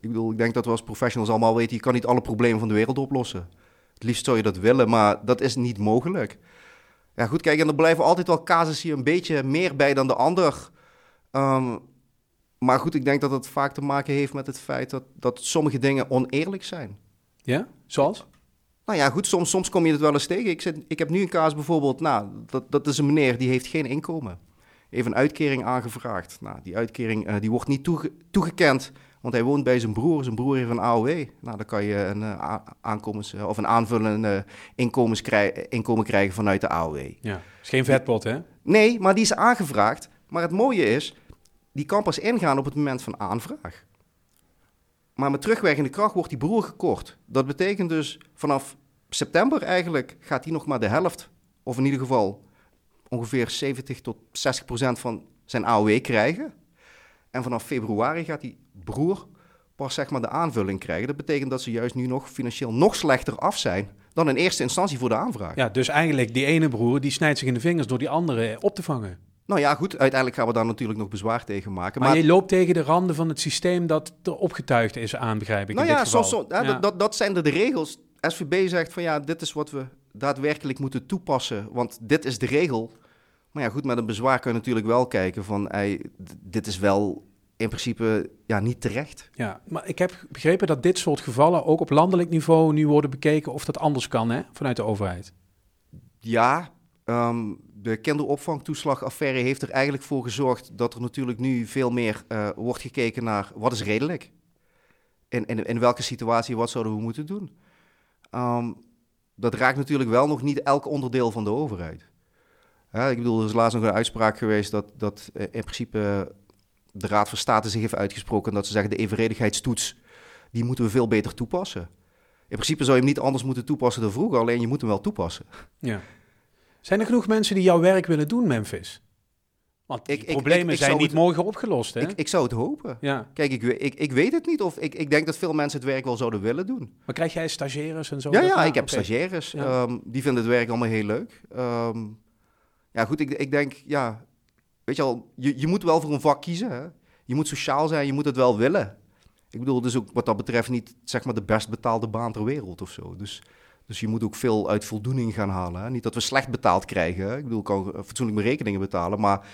bedoel, 0.00 0.30
ik 0.30 0.38
denk 0.38 0.54
dat 0.54 0.64
we 0.64 0.70
als 0.70 0.82
professionals 0.82 1.30
allemaal 1.30 1.56
weten... 1.56 1.76
je 1.76 1.82
kan 1.82 1.94
niet 1.94 2.06
alle 2.06 2.20
problemen 2.20 2.58
van 2.58 2.68
de 2.68 2.74
wereld 2.74 2.98
oplossen. 2.98 3.48
Het 3.94 4.02
liefst 4.02 4.24
zou 4.24 4.36
je 4.36 4.42
dat 4.42 4.58
willen, 4.58 4.88
maar 4.88 5.24
dat 5.24 5.40
is 5.40 5.56
niet 5.56 5.78
mogelijk. 5.78 6.38
Ja, 7.18 7.26
goed, 7.26 7.42
kijk, 7.42 7.60
en 7.60 7.68
er 7.68 7.74
blijven 7.74 8.04
altijd 8.04 8.26
wel 8.26 8.42
casussen 8.42 8.90
een 8.90 9.04
beetje 9.04 9.42
meer 9.42 9.76
bij 9.76 9.94
dan 9.94 10.06
de 10.06 10.14
ander. 10.14 10.70
Ehm, 11.30 11.76
maar 12.58 12.78
goed, 12.78 12.94
ik 12.94 13.04
denk 13.04 13.20
dat 13.20 13.30
het 13.30 13.46
vaak 13.46 13.74
te 13.74 13.80
maken 13.80 14.14
heeft 14.14 14.32
met 14.32 14.46
het 14.46 14.58
feit 14.58 14.90
dat, 14.90 15.02
dat 15.14 15.40
sommige 15.42 15.78
dingen 15.78 16.10
oneerlijk 16.10 16.64
zijn. 16.64 16.98
Ja, 17.36 17.68
zoals? 17.86 18.26
Nou 18.84 18.98
ja, 18.98 19.10
goed, 19.10 19.26
soms, 19.26 19.50
soms 19.50 19.68
kom 19.68 19.86
je 19.86 19.92
het 19.92 20.00
wel 20.00 20.12
eens 20.12 20.26
tegen. 20.26 20.50
Ik, 20.50 20.60
zit, 20.60 20.84
ik 20.88 20.98
heb 20.98 21.10
nu 21.10 21.20
een 21.20 21.28
kaas 21.28 21.54
bijvoorbeeld, 21.54 22.00
nou, 22.00 22.28
dat, 22.46 22.70
dat 22.70 22.86
is 22.86 22.98
een 22.98 23.06
meneer 23.06 23.38
die 23.38 23.48
heeft 23.48 23.66
geen 23.66 23.86
inkomen. 23.86 24.38
Heeft 24.90 25.06
een 25.06 25.14
uitkering 25.14 25.64
aangevraagd. 25.64 26.38
Nou, 26.40 26.58
die 26.62 26.76
uitkering 26.76 27.26
eh, 27.26 27.34
die 27.40 27.50
wordt 27.50 27.68
niet 27.68 27.84
toege- 27.84 28.12
toegekend, 28.30 28.92
want 29.20 29.34
hij 29.34 29.42
woont 29.42 29.64
bij 29.64 29.80
zijn 29.80 29.92
broer. 29.92 30.22
Zijn 30.24 30.34
broer 30.34 30.56
heeft 30.56 30.70
een 30.70 30.78
AOW. 30.80 31.06
Nou, 31.40 31.56
dan 31.56 31.66
kan 31.66 31.84
je 31.84 31.94
een, 31.96 32.22
a- 32.22 32.62
aankomens, 32.80 33.34
eh, 33.34 33.48
of 33.48 33.56
een 33.56 33.66
aanvullende 33.66 34.44
inkomens 34.74 35.20
krij- 35.22 35.66
inkomen 35.68 36.04
krijgen 36.04 36.34
vanuit 36.34 36.60
de 36.60 36.68
AOW. 36.68 36.98
Ja, 37.20 37.40
is 37.62 37.68
geen 37.68 37.84
vetpot 37.84 38.22
hè? 38.24 38.38
Nee, 38.62 39.00
maar 39.00 39.14
die 39.14 39.24
is 39.24 39.34
aangevraagd. 39.34 40.08
Maar 40.28 40.42
het 40.42 40.50
mooie 40.52 40.84
is, 40.84 41.16
die 41.72 41.84
kan 41.84 42.02
pas 42.02 42.18
ingaan 42.18 42.58
op 42.58 42.64
het 42.64 42.74
moment 42.74 43.02
van 43.02 43.20
aanvraag. 43.20 43.84
Maar 45.14 45.30
met 45.30 45.40
terugwerkende 45.40 45.88
kracht 45.90 46.14
wordt 46.14 46.28
die 46.28 46.38
broer 46.38 46.62
gekort. 46.62 47.18
Dat 47.26 47.46
betekent 47.46 47.88
dus 47.88 48.20
vanaf 48.34 48.76
september 49.08 49.62
eigenlijk 49.62 50.16
gaat 50.20 50.44
hij 50.44 50.52
nog 50.52 50.66
maar 50.66 50.80
de 50.80 50.88
helft, 50.88 51.30
of 51.62 51.78
in 51.78 51.84
ieder 51.84 52.00
geval 52.00 52.42
ongeveer 53.08 53.50
70 53.50 54.00
tot 54.00 54.16
60 54.32 54.64
procent 54.64 54.98
van 54.98 55.22
zijn 55.44 55.64
AOW 55.64 56.00
krijgen. 56.00 56.52
En 57.30 57.42
vanaf 57.42 57.62
februari 57.62 58.24
gaat 58.24 58.40
die 58.40 58.58
broer 58.84 59.26
pas 59.76 59.94
zeg 59.94 60.10
maar 60.10 60.20
de 60.20 60.28
aanvulling 60.28 60.80
krijgen. 60.80 61.06
Dat 61.06 61.16
betekent 61.16 61.50
dat 61.50 61.62
ze 61.62 61.70
juist 61.70 61.94
nu 61.94 62.06
nog 62.06 62.30
financieel 62.30 62.72
nog 62.72 62.96
slechter 62.96 63.36
af 63.36 63.58
zijn 63.58 63.90
dan 64.12 64.28
in 64.28 64.36
eerste 64.36 64.62
instantie 64.62 64.98
voor 64.98 65.08
de 65.08 65.14
aanvraag. 65.14 65.54
Ja, 65.54 65.68
dus 65.68 65.88
eigenlijk 65.88 66.34
die 66.34 66.44
ene 66.44 66.68
broer 66.68 67.00
die 67.00 67.10
snijdt 67.10 67.38
zich 67.38 67.48
in 67.48 67.54
de 67.54 67.60
vingers 67.60 67.86
door 67.86 67.98
die 67.98 68.08
andere 68.08 68.56
op 68.60 68.74
te 68.74 68.82
vangen. 68.82 69.18
Nou 69.46 69.60
ja, 69.60 69.74
goed, 69.74 69.98
uiteindelijk 69.98 70.38
gaan 70.38 70.46
we 70.46 70.52
daar 70.52 70.66
natuurlijk 70.66 70.98
nog 70.98 71.08
bezwaar 71.08 71.44
tegen 71.44 71.72
maken. 71.72 72.00
Maar, 72.00 72.16
je 72.16 72.26
loopt 72.26 72.48
tegen 72.48 72.74
de 72.74 72.82
randen 72.82 73.14
van 73.14 73.28
het 73.28 73.40
systeem 73.40 73.86
dat 73.86 74.12
er 74.22 74.34
opgetuigd 74.34 74.96
is 74.96 75.16
aan, 75.16 75.38
begrijp 75.38 75.68
ik. 75.68 75.74
Nou 75.74 75.86
in 75.86 75.92
ja, 75.92 75.98
dit 75.98 76.08
geval. 76.08 76.24
zo, 76.24 76.36
zo, 76.36 76.44
ja, 76.48 76.62
Ja. 76.62 76.78
Dat, 76.78 76.98
dat 76.98 77.16
zijn 77.16 77.34
de 77.34 77.40
regels. 77.40 77.98
SVB 78.20 78.68
zegt 78.68 78.92
van 78.92 79.02
ja, 79.02 79.20
dit 79.20 79.42
is 79.42 79.52
wat 79.52 79.70
we 79.70 79.86
daadwerkelijk 80.18 80.78
moeten 80.78 81.06
toepassen, 81.06 81.68
want 81.72 81.98
dit 82.02 82.24
is 82.24 82.38
de 82.38 82.46
regel. 82.46 82.92
Maar 83.50 83.62
ja, 83.62 83.68
goed, 83.68 83.84
met 83.84 83.98
een 83.98 84.06
bezwaar 84.06 84.38
kun 84.38 84.50
je 84.50 84.56
natuurlijk 84.56 84.86
wel 84.86 85.06
kijken 85.06 85.44
van 85.44 85.68
ey, 85.68 86.00
dit 86.40 86.66
is 86.66 86.78
wel 86.78 87.26
in 87.56 87.68
principe 87.68 88.30
ja, 88.46 88.60
niet 88.60 88.80
terecht. 88.80 89.30
Ja, 89.34 89.60
maar 89.66 89.86
ik 89.86 89.98
heb 89.98 90.24
begrepen 90.28 90.66
dat 90.66 90.82
dit 90.82 90.98
soort 90.98 91.20
gevallen 91.20 91.64
ook 91.64 91.80
op 91.80 91.90
landelijk 91.90 92.30
niveau 92.30 92.72
nu 92.72 92.86
worden 92.86 93.10
bekeken 93.10 93.52
of 93.52 93.64
dat 93.64 93.78
anders 93.78 94.08
kan 94.08 94.30
hè, 94.30 94.42
vanuit 94.52 94.76
de 94.76 94.82
overheid. 94.82 95.32
Ja, 96.20 96.72
ehm, 97.04 97.54
de 97.74 97.96
kinderopvangtoeslagaffaire 97.96 99.38
heeft 99.38 99.62
er 99.62 99.70
eigenlijk 99.70 100.02
voor 100.02 100.22
gezorgd 100.22 100.78
dat 100.78 100.94
er 100.94 101.00
natuurlijk 101.00 101.38
nu 101.38 101.66
veel 101.66 101.90
meer 101.90 102.24
eh, 102.28 102.48
wordt 102.56 102.80
gekeken 102.80 103.24
naar 103.24 103.52
wat 103.54 103.72
is 103.72 103.82
redelijk. 103.82 104.30
In, 105.28 105.46
in, 105.46 105.64
in 105.64 105.78
welke 105.78 106.02
situatie 106.02 106.56
wat 106.56 106.70
zouden 106.70 106.94
we 106.94 107.00
moeten 107.00 107.26
doen. 107.26 107.50
Ehm, 108.30 108.72
dat 109.40 109.54
raakt 109.54 109.76
natuurlijk 109.76 110.10
wel 110.10 110.26
nog 110.26 110.42
niet 110.42 110.62
elk 110.62 110.86
onderdeel 110.86 111.30
van 111.30 111.44
de 111.44 111.50
overheid. 111.50 112.08
Hè, 112.88 113.10
ik 113.10 113.16
bedoel, 113.16 113.40
er 113.40 113.46
is 113.46 113.52
laatst 113.52 113.76
nog 113.76 113.84
een 113.84 113.92
uitspraak 113.92 114.38
geweest 114.38 114.70
dat, 114.70 114.92
dat 114.96 115.30
eh, 115.34 115.42
in 115.42 115.62
principe 115.62 116.32
de 116.92 117.06
Raad 117.06 117.28
van 117.28 117.38
State 117.38 117.70
zich 117.70 117.80
heeft 117.80 117.94
uitgesproken 117.94 118.54
dat 118.54 118.66
ze 118.66 118.72
zeggen 118.72 118.90
de 118.90 118.96
evenredigheidstoets, 118.96 119.96
die 120.50 120.64
moeten 120.64 120.84
we 120.84 120.90
veel 120.90 121.08
beter 121.08 121.34
toepassen. 121.34 121.88
In 122.48 122.56
principe 122.56 122.84
zou 122.84 122.96
je 122.96 123.02
hem 123.02 123.12
niet 123.12 123.20
anders 123.20 123.44
moeten 123.44 123.64
toepassen 123.64 124.02
dan 124.02 124.12
vroeger, 124.12 124.38
alleen 124.38 124.60
je 124.60 124.66
moet 124.66 124.80
hem 124.80 124.90
wel 124.90 125.00
toepassen. 125.00 125.44
Ja. 125.78 126.00
Zijn 126.80 127.00
er 127.00 127.06
genoeg 127.06 127.26
mensen 127.26 127.54
die 127.54 127.64
jouw 127.64 127.80
werk 127.80 128.06
willen 128.06 128.28
doen, 128.28 128.46
Memphis? 128.46 129.02
Want 129.88 130.06
die 130.06 130.16
Ik- 130.16 130.22
ik- 130.22 130.28
problemen 130.32 130.66
ik- 130.66 130.72
ik 130.72 130.78
zijn 130.78 130.96
niet 130.96 131.06
het- 131.06 131.14
morgen 131.14 131.44
opgelost, 131.44 131.94
hè? 131.94 132.00
Ik, 132.00 132.12
ik 132.12 132.28
zou 132.28 132.42
het 132.42 132.52
hopen. 132.52 132.98
ja. 133.00 133.28
Kijk, 133.34 133.52
ik, 133.52 133.62
we- 133.62 133.76
ik, 133.76 133.94
ik 133.94 134.12
weet 134.12 134.32
het 134.32 134.46
niet 134.46 134.62
of 134.62 134.76
ik, 134.76 134.94
ik 134.94 135.10
denk 135.10 135.26
dat 135.26 135.36
veel 135.36 135.52
mensen 135.52 135.78
het 135.80 135.88
werk 135.88 136.04
wel 136.04 136.16
zouden 136.16 136.40
willen 136.40 136.66
doen. 136.66 136.92
Maar 137.06 137.14
krijg 137.14 137.32
jij 137.32 137.48
stagiaires 137.48 138.10
en 138.10 138.20
zo? 138.20 138.30
Ja, 138.30 138.40
ja, 138.42 138.64
ik 138.64 138.74
heb 138.74 138.88
stagiaires. 138.88 139.50
Ja. 139.50 139.64
ehm, 139.64 139.98
die 140.04 140.22
vinden 140.22 140.42
het 140.42 140.52
werk 140.52 140.68
allemaal 140.68 140.88
heel 140.88 141.04
leuk. 141.04 141.40
Ehm, 141.50 142.06
ja, 142.92 143.04
goed, 143.04 143.20
ik, 143.20 143.30
ik 143.30 143.50
denk, 143.50 143.82
ja, 143.86 144.24
weet 144.84 144.96
je 144.96 145.02
al, 145.02 145.30
je, 145.34 145.60
je 145.60 145.66
moet 145.66 145.82
wel 145.82 146.00
voor 146.00 146.12
een 146.12 146.20
vak 146.20 146.42
kiezen. 146.42 146.70
Hè? 146.70 146.86
Je 147.24 147.34
moet 147.34 147.48
sociaal 147.48 147.88
zijn, 147.88 148.06
je 148.06 148.12
moet 148.12 148.24
het 148.24 148.36
wel 148.36 148.56
willen. 148.58 148.96
Ik 149.50 149.58
bedoel, 149.58 149.84
is 149.84 149.96
ook 149.96 150.08
wat 150.12 150.26
dat 150.26 150.36
betreft 150.36 150.68
niet 150.70 150.94
zeg 151.04 151.24
maar 151.24 151.34
de 151.34 151.42
best 151.42 151.68
betaalde 151.68 152.08
baan 152.08 152.32
ter 152.32 152.44
wereld 152.44 152.82
of 152.82 152.90
zo. 152.90 153.16
Dus, 153.16 153.42
dus 153.86 154.00
je 154.00 154.08
moet 154.08 154.22
ook 154.22 154.34
veel 154.34 154.70
uit 154.70 154.84
voldoening 154.84 155.34
gaan 155.34 155.50
halen. 155.50 155.82
Hè? 155.82 155.90
Niet 155.90 156.02
dat 156.02 156.14
we 156.14 156.20
slecht 156.20 156.48
betaald 156.48 156.84
krijgen. 156.84 157.24
Hè? 157.28 157.36
Ik 157.36 157.42
bedoel, 157.42 157.58
ik 157.58 157.64
kan 157.64 157.92
fatsoenlijk 158.04 158.38
mijn 158.38 158.48
rekeningen 158.50 158.80
betalen, 158.80 159.20
maar 159.20 159.46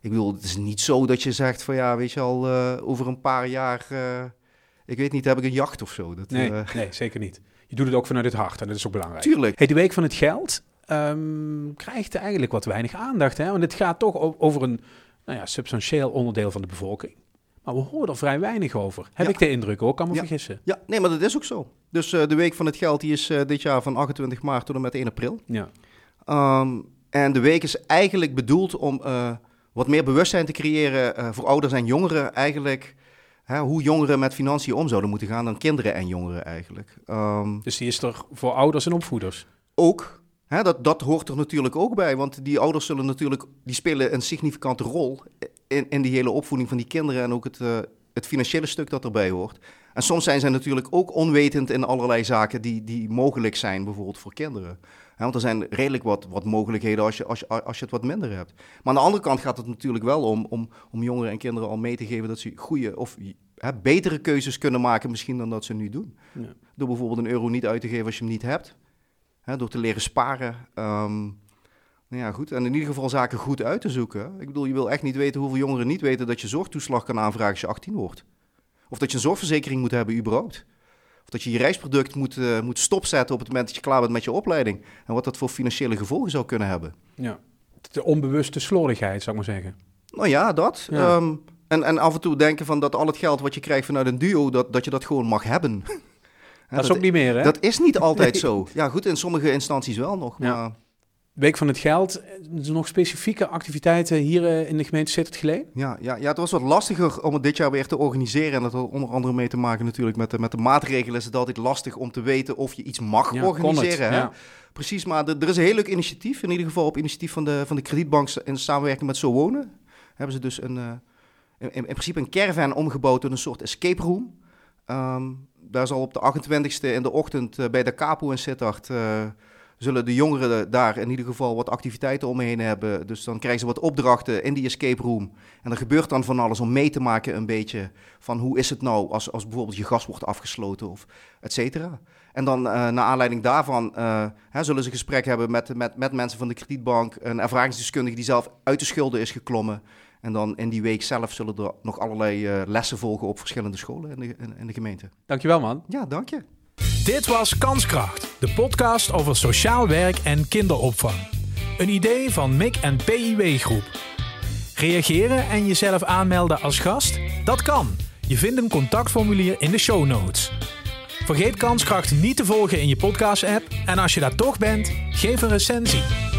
ik 0.00 0.10
bedoel, 0.10 0.32
het 0.34 0.44
is 0.44 0.56
niet 0.56 0.80
zo 0.80 1.06
dat 1.06 1.22
je 1.22 1.32
zegt 1.32 1.62
van 1.62 1.74
ja, 1.74 1.96
weet 1.96 2.12
je 2.12 2.20
al, 2.20 2.46
eh, 2.46 2.76
over 2.88 3.06
een 3.06 3.20
paar 3.20 3.46
jaar, 3.46 3.86
eh, 3.88 4.24
ik 4.86 4.96
weet 4.96 5.12
niet, 5.12 5.24
heb 5.24 5.38
ik 5.38 5.44
een 5.44 5.52
jacht 5.52 5.82
of 5.82 5.92
zo. 5.92 6.14
Dat, 6.14 6.30
Nee, 6.30 6.52
eh, 6.52 6.74
nee, 6.74 6.86
zeker 6.90 7.20
niet. 7.20 7.40
Je 7.66 7.76
doet 7.76 7.86
het 7.86 7.94
ook 7.94 8.06
vanuit 8.06 8.24
het 8.24 8.34
hart 8.34 8.60
en 8.60 8.66
dat 8.66 8.76
is 8.76 8.86
ook 8.86 8.92
belangrijk. 8.92 9.22
tuurlijk. 9.22 9.58
Hey, 9.58 9.66
de 9.66 9.74
Week 9.74 9.92
van 9.92 10.02
het 10.02 10.14
Geld 10.14 10.62
ehm, 10.84 11.72
krijgt 11.76 12.14
eigenlijk 12.14 12.52
wat 12.52 12.64
weinig 12.64 12.94
aandacht. 12.94 13.38
Hè? 13.38 13.50
Want 13.50 13.62
het 13.62 13.74
gaat 13.74 13.98
toch 13.98 14.16
over 14.38 14.62
een 14.62 14.80
nou 15.24 15.38
ja, 15.38 15.46
substantieel 15.46 16.10
onderdeel 16.10 16.50
van 16.50 16.60
de 16.60 16.66
bevolking. 16.66 17.14
Maar 17.64 17.74
we 17.74 17.80
horen 17.80 18.08
er 18.08 18.16
vrij 18.16 18.40
weinig 18.40 18.74
over. 18.74 19.08
Heb 19.12 19.26
Ja. 19.26 19.32
ik 19.32 19.38
de 19.38 19.50
indruk 19.50 19.82
ook, 19.82 19.96
kan 19.96 20.08
me 20.08 20.14
Ja. 20.14 20.18
vergissen. 20.20 20.60
Ja, 20.64 20.78
nee, 20.86 21.00
maar 21.00 21.10
dat 21.10 21.20
is 21.20 21.36
ook 21.36 21.44
zo. 21.44 21.72
Dus 21.90 22.10
de 22.10 22.34
Week 22.34 22.54
van 22.54 22.66
het 22.66 22.76
Geld 22.76 23.00
die 23.00 23.12
is 23.12 23.26
dit 23.46 23.62
jaar 23.62 23.82
van 23.82 23.96
28 23.96 24.42
maart 24.42 24.66
tot 24.66 24.74
en 24.74 24.80
met 24.80 24.94
1 24.94 25.06
april. 25.06 25.40
Ja. 25.46 25.68
Ehm, 26.24 26.78
en 27.10 27.32
de 27.32 27.40
week 27.40 27.62
is 27.62 27.80
eigenlijk 27.86 28.34
bedoeld 28.34 28.76
om 28.76 29.00
wat 29.72 29.86
meer 29.86 30.04
bewustzijn 30.04 30.46
te 30.46 30.52
creëren 30.52 31.16
eh, 31.16 31.28
voor 31.32 31.46
ouders 31.46 31.72
en 31.72 31.86
jongeren 31.86 32.34
eigenlijk. 32.34 32.94
Hè, 33.44 33.58
hoe 33.58 33.82
jongeren 33.82 34.18
met 34.18 34.34
financiën 34.34 34.74
om 34.74 34.88
zouden 34.88 35.10
moeten 35.10 35.28
gaan 35.28 35.44
dan 35.44 35.58
kinderen 35.58 35.94
en 35.94 36.06
jongeren 36.06 36.44
eigenlijk. 36.44 36.96
Ehm, 37.06 37.60
Dus 37.60 37.76
die 37.76 37.88
is 37.88 38.02
er 38.02 38.22
voor 38.32 38.52
ouders 38.52 38.86
en 38.86 38.92
opvoeders. 38.92 39.46
ook, 39.74 40.22
hè, 40.46 40.62
dat, 40.62 40.84
dat 40.84 41.00
hoort 41.00 41.28
er 41.28 41.36
natuurlijk 41.36 41.76
ook 41.76 41.94
bij. 41.94 42.16
Want 42.16 42.44
die 42.44 42.58
ouders 42.58 42.86
zullen 42.86 43.06
natuurlijk, 43.06 43.44
die 43.64 43.74
spelen 43.74 44.14
een 44.14 44.22
significante 44.22 44.84
rol 44.84 45.22
in, 45.66 45.86
in 45.90 46.02
die 46.02 46.12
hele 46.12 46.30
opvoeding 46.30 46.68
van 46.68 46.78
die 46.78 46.86
kinderen. 46.86 47.22
En 47.22 47.32
ook 47.32 47.44
het, 47.44 47.60
eh, 47.60 47.78
het 48.14 48.26
financiële 48.26 48.66
stuk 48.66 48.90
dat 48.90 49.04
erbij 49.04 49.30
hoort. 49.30 49.58
En 49.94 50.02
soms 50.02 50.24
zijn 50.24 50.40
zij 50.40 50.50
natuurlijk 50.50 50.86
ook 50.90 51.14
onwetend 51.14 51.70
in 51.70 51.84
allerlei 51.84 52.24
zaken 52.24 52.62
die, 52.62 52.84
die 52.84 53.08
mogelijk 53.08 53.56
zijn, 53.56 53.84
bijvoorbeeld 53.84 54.18
voor 54.18 54.34
kinderen. 54.34 54.78
Want 55.24 55.34
er 55.34 55.40
zijn 55.40 55.66
redelijk 55.70 56.02
wat, 56.02 56.26
wat 56.30 56.44
mogelijkheden 56.44 57.04
als 57.04 57.16
je, 57.16 57.24
als, 57.24 57.40
je, 57.40 57.64
als 57.64 57.78
je 57.78 57.84
het 57.84 57.92
wat 57.92 58.04
minder 58.04 58.30
hebt. 58.30 58.52
Maar 58.54 58.64
aan 58.82 58.94
de 58.94 59.00
andere 59.00 59.22
kant 59.22 59.40
gaat 59.40 59.56
het 59.56 59.66
natuurlijk 59.66 60.04
wel 60.04 60.22
om, 60.22 60.46
om, 60.48 60.68
om 60.90 61.02
jongeren 61.02 61.30
en 61.30 61.38
kinderen 61.38 61.68
al 61.68 61.76
mee 61.76 61.96
te 61.96 62.06
geven 62.06 62.28
dat 62.28 62.38
ze 62.38 62.52
goede 62.54 62.96
of 62.96 63.16
hè, 63.54 63.74
betere 63.74 64.18
keuzes 64.18 64.58
kunnen 64.58 64.80
maken 64.80 65.10
misschien 65.10 65.38
dan 65.38 65.50
dat 65.50 65.64
ze 65.64 65.74
nu 65.74 65.88
doen. 65.88 66.16
Ja. 66.32 66.52
Door 66.74 66.88
bijvoorbeeld 66.88 67.18
een 67.18 67.32
euro 67.32 67.48
niet 67.48 67.66
uit 67.66 67.80
te 67.80 67.88
geven 67.88 68.04
als 68.06 68.14
je 68.14 68.22
hem 68.22 68.32
niet 68.32 68.42
hebt. 68.42 68.76
Hè, 69.40 69.56
door 69.56 69.68
te 69.68 69.78
leren 69.78 70.00
sparen. 70.00 70.56
Ehm, 70.74 71.22
nou 72.08 72.22
ja, 72.22 72.32
goed. 72.32 72.52
En 72.52 72.66
in 72.66 72.72
ieder 72.72 72.88
geval 72.88 73.08
zaken 73.08 73.38
goed 73.38 73.62
uit 73.62 73.80
te 73.80 73.90
zoeken. 73.90 74.40
Ik 74.40 74.46
bedoel, 74.46 74.64
je 74.64 74.72
wil 74.72 74.90
echt 74.90 75.02
niet 75.02 75.16
weten 75.16 75.40
hoeveel 75.40 75.58
jongeren 75.58 75.86
niet 75.86 76.00
weten 76.00 76.26
dat 76.26 76.40
je 76.40 76.48
zorgtoeslag 76.48 77.04
kan 77.04 77.18
aanvragen 77.18 77.50
als 77.50 77.60
je 77.60 77.66
18 77.66 77.94
wordt. 77.94 78.24
Of 78.88 78.98
dat 78.98 79.10
je 79.10 79.16
een 79.16 79.22
zorgverzekering 79.22 79.80
moet 79.80 79.90
hebben 79.90 80.16
überhaupt. 80.16 80.66
Of 81.22 81.28
dat 81.28 81.42
je 81.42 81.50
je 81.50 81.58
reisproduct 81.58 82.14
moet, 82.14 82.36
eh, 82.36 82.60
moet 82.60 82.78
stopzetten 82.78 83.34
op 83.34 83.40
het 83.40 83.48
moment 83.48 83.66
dat 83.66 83.76
je 83.76 83.82
klaar 83.82 84.00
bent 84.00 84.12
met 84.12 84.24
je 84.24 84.32
opleiding. 84.32 84.84
En 85.06 85.14
wat 85.14 85.24
dat 85.24 85.36
voor 85.36 85.48
financiële 85.48 85.96
gevolgen 85.96 86.30
zou 86.30 86.44
kunnen 86.44 86.68
hebben. 86.68 86.94
Ja. 87.14 87.38
De 87.90 88.04
onbewuste 88.04 88.60
slordigheid, 88.60 89.22
zou 89.22 89.38
ik 89.38 89.46
maar 89.46 89.54
zeggen. 89.54 89.76
Nou 90.06 90.28
ja, 90.28 90.52
dat. 90.52 90.88
Ja. 90.90 91.16
Ehm, 91.16 91.34
en, 91.68 91.82
en 91.82 91.98
af 91.98 92.14
en 92.14 92.20
toe 92.20 92.36
denken 92.36 92.66
van 92.66 92.80
dat 92.80 92.94
al 92.94 93.06
het 93.06 93.16
geld 93.16 93.40
wat 93.40 93.54
je 93.54 93.60
krijgt 93.60 93.86
vanuit 93.86 94.06
een 94.06 94.18
duo, 94.18 94.50
dat, 94.50 94.72
dat 94.72 94.84
je 94.84 94.90
dat 94.90 95.04
gewoon 95.04 95.26
mag 95.26 95.42
hebben. 95.42 95.82
Dat 96.70 96.84
is 96.84 96.90
ook 96.92 97.00
niet 97.00 97.12
meer, 97.12 97.36
hè? 97.36 97.42
Dat 97.42 97.60
is 97.60 97.78
niet 97.78 97.98
altijd 97.98 98.32
Nee. 98.32 98.40
zo. 98.40 98.66
Ja, 98.74 98.88
goed, 98.88 99.06
in 99.06 99.16
sommige 99.16 99.52
instanties 99.52 99.96
wel 99.96 100.18
nog. 100.18 100.36
Ja. 100.38 100.76
Week 101.32 101.56
van 101.56 101.68
het 101.68 101.78
Geld. 101.78 102.20
Er 102.64 102.72
nog 102.72 102.86
specifieke 102.86 103.46
activiteiten 103.48 104.16
hier 104.16 104.46
eh, 104.46 104.68
in 104.68 104.76
de 104.76 104.84
gemeente 104.84 105.12
Sittard 105.12 105.36
Geleen? 105.36 105.64
Ja, 105.74 105.96
ja, 106.00 106.16
ja, 106.16 106.28
het 106.28 106.36
was 106.36 106.50
wat 106.50 106.62
lastiger 106.62 107.22
om 107.22 107.34
het 107.34 107.42
dit 107.42 107.56
jaar 107.56 107.70
weer 107.70 107.86
te 107.86 107.96
organiseren. 107.98 108.52
En 108.52 108.62
dat 108.62 108.72
had 108.72 108.90
onder 108.90 109.08
andere 109.10 109.34
mee 109.34 109.48
te 109.48 109.56
maken 109.56 109.84
natuurlijk 109.84 110.16
met 110.16 110.30
de, 110.30 110.38
met 110.38 110.50
de 110.50 110.56
maatregelen. 110.56 111.18
Is 111.18 111.24
het 111.24 111.36
altijd 111.36 111.56
lastig 111.56 111.96
om 111.96 112.10
te 112.10 112.20
weten 112.20 112.56
of 112.56 112.72
je 112.72 112.82
iets 112.82 113.00
mag 113.00 113.24
Ja, 113.24 113.28
kon 113.30 113.40
het, 113.40 113.48
organiseren. 113.48 114.08
hè? 114.08 114.16
ja. 114.16 114.32
Precies, 114.72 115.04
maar 115.04 115.24
de- 115.24 115.36
er 115.40 115.48
is 115.48 115.56
een 115.56 115.62
heel 115.64 115.74
leuk 115.74 115.88
initiatief. 115.88 116.42
In 116.42 116.50
ieder 116.50 116.66
geval 116.66 116.86
op 116.86 116.96
initiatief 116.96 117.32
van 117.32 117.44
de, 117.44 117.62
van 117.66 117.76
de 117.76 117.82
kredietbank 117.82 118.28
in 118.44 118.56
samenwerking 118.58 119.06
met 119.06 119.16
Zo 119.16 119.32
Wonen. 119.32 119.70
Hebben 120.14 120.34
ze 120.34 120.40
dus 120.40 120.62
een, 120.62 120.78
eh, 120.78 120.92
in, 121.58 121.72
in 121.74 121.82
principe 121.84 122.18
een 122.18 122.30
caravan 122.30 122.74
omgebouwd 122.74 123.20
tot 123.20 123.30
een 123.30 123.38
soort 123.38 123.62
escape 123.62 124.02
room. 124.02 124.38
Ehm, 124.84 125.30
daar 125.60 125.86
zal 125.86 126.00
op 126.00 126.12
de 126.14 126.20
28e 126.20 126.80
in 126.94 127.02
de 127.02 127.12
ochtend 127.12 127.58
eh, 127.58 127.68
bij 127.70 127.82
de 127.82 127.94
Capo 127.94 128.30
in 128.30 128.38
Sittard... 128.38 128.90
eh, 128.90 129.22
zullen 129.82 130.04
de 130.04 130.14
jongeren 130.14 130.70
daar 130.70 130.96
in 130.96 131.10
ieder 131.10 131.24
geval 131.24 131.56
wat 131.56 131.70
activiteiten 131.70 132.28
omheen 132.28 132.58
hebben. 132.58 133.06
Dus 133.06 133.24
dan 133.24 133.38
krijgen 133.38 133.60
ze 133.60 133.66
wat 133.66 133.78
opdrachten 133.78 134.44
in 134.44 134.54
die 134.54 134.64
escape 134.64 135.02
room. 135.02 135.32
En 135.62 135.70
er 135.70 135.76
gebeurt 135.76 136.08
dan 136.08 136.24
van 136.24 136.38
alles 136.38 136.60
om 136.60 136.72
mee 136.72 136.90
te 136.90 137.00
maken 137.00 137.36
een 137.36 137.46
beetje 137.46 137.90
van 138.18 138.38
hoe 138.38 138.58
is 138.58 138.70
het 138.70 138.82
nou 138.82 139.10
als, 139.10 139.32
als 139.32 139.44
bijvoorbeeld 139.44 139.76
je 139.76 139.84
gas 139.84 140.06
wordt 140.06 140.26
afgesloten 140.26 140.90
of 140.90 141.06
et 141.40 141.52
cetera. 141.52 142.00
En 142.32 142.44
dan 142.44 142.58
uh, 142.58 142.72
naar 142.72 143.04
aanleiding 143.04 143.42
daarvan 143.42 143.92
uh, 143.96 144.26
hè, 144.50 144.64
zullen 144.64 144.82
ze 144.82 144.90
gesprek 144.90 145.24
hebben 145.24 145.50
met, 145.50 145.74
met, 145.74 145.96
met 145.96 146.12
mensen 146.12 146.38
van 146.38 146.48
de 146.48 146.54
kredietbank, 146.54 147.16
een 147.20 147.40
ervaringsdeskundige 147.40 148.16
die 148.16 148.24
zelf 148.24 148.50
uit 148.62 148.78
de 148.78 148.84
schulden 148.84 149.20
is 149.20 149.30
geklommen. 149.30 149.82
En 150.20 150.32
dan 150.32 150.56
in 150.56 150.68
die 150.68 150.82
week 150.82 151.02
zelf 151.02 151.32
zullen 151.32 151.56
er 151.56 151.72
nog 151.82 151.98
allerlei 151.98 152.60
uh, 152.60 152.62
lessen 152.66 152.98
volgen 152.98 153.28
op 153.28 153.38
verschillende 153.38 153.76
scholen 153.76 154.10
in 154.10 154.20
de, 154.20 154.34
in, 154.38 154.56
in 154.58 154.66
de 154.66 154.72
gemeente. 154.72 155.08
Dankjewel 155.26 155.60
man. 155.60 155.84
Ja, 155.88 156.06
dank 156.06 156.28
je. 156.28 156.42
Dit 157.10 157.26
was 157.26 157.58
Kanskracht, 157.58 158.26
de 158.38 158.52
podcast 158.54 159.12
over 159.12 159.36
sociaal 159.36 159.88
werk 159.88 160.18
en 160.18 160.48
kinderopvang. 160.48 161.14
Een 161.78 161.88
idee 161.88 162.30
van 162.30 162.56
MIC 162.56 162.76
en 162.76 162.96
PIW 163.04 163.58
Groep. 163.58 163.82
Reageren 164.74 165.48
en 165.48 165.66
jezelf 165.66 166.02
aanmelden 166.02 166.60
als 166.60 166.78
gast? 166.78 167.18
Dat 167.44 167.62
kan. 167.62 167.96
Je 168.26 168.36
vindt 168.36 168.58
een 168.58 168.68
contactformulier 168.68 169.56
in 169.58 169.70
de 169.70 169.78
show 169.78 170.06
notes. 170.06 170.52
Vergeet 171.24 171.56
Kanskracht 171.56 172.10
niet 172.10 172.36
te 172.36 172.44
volgen 172.44 172.80
in 172.80 172.88
je 172.88 172.96
podcast-app 172.96 173.64
en 173.86 173.98
als 173.98 174.14
je 174.14 174.20
daar 174.20 174.34
toch 174.34 174.58
bent, 174.58 174.92
geef 175.10 175.42
een 175.42 175.48
recensie. 175.48 176.29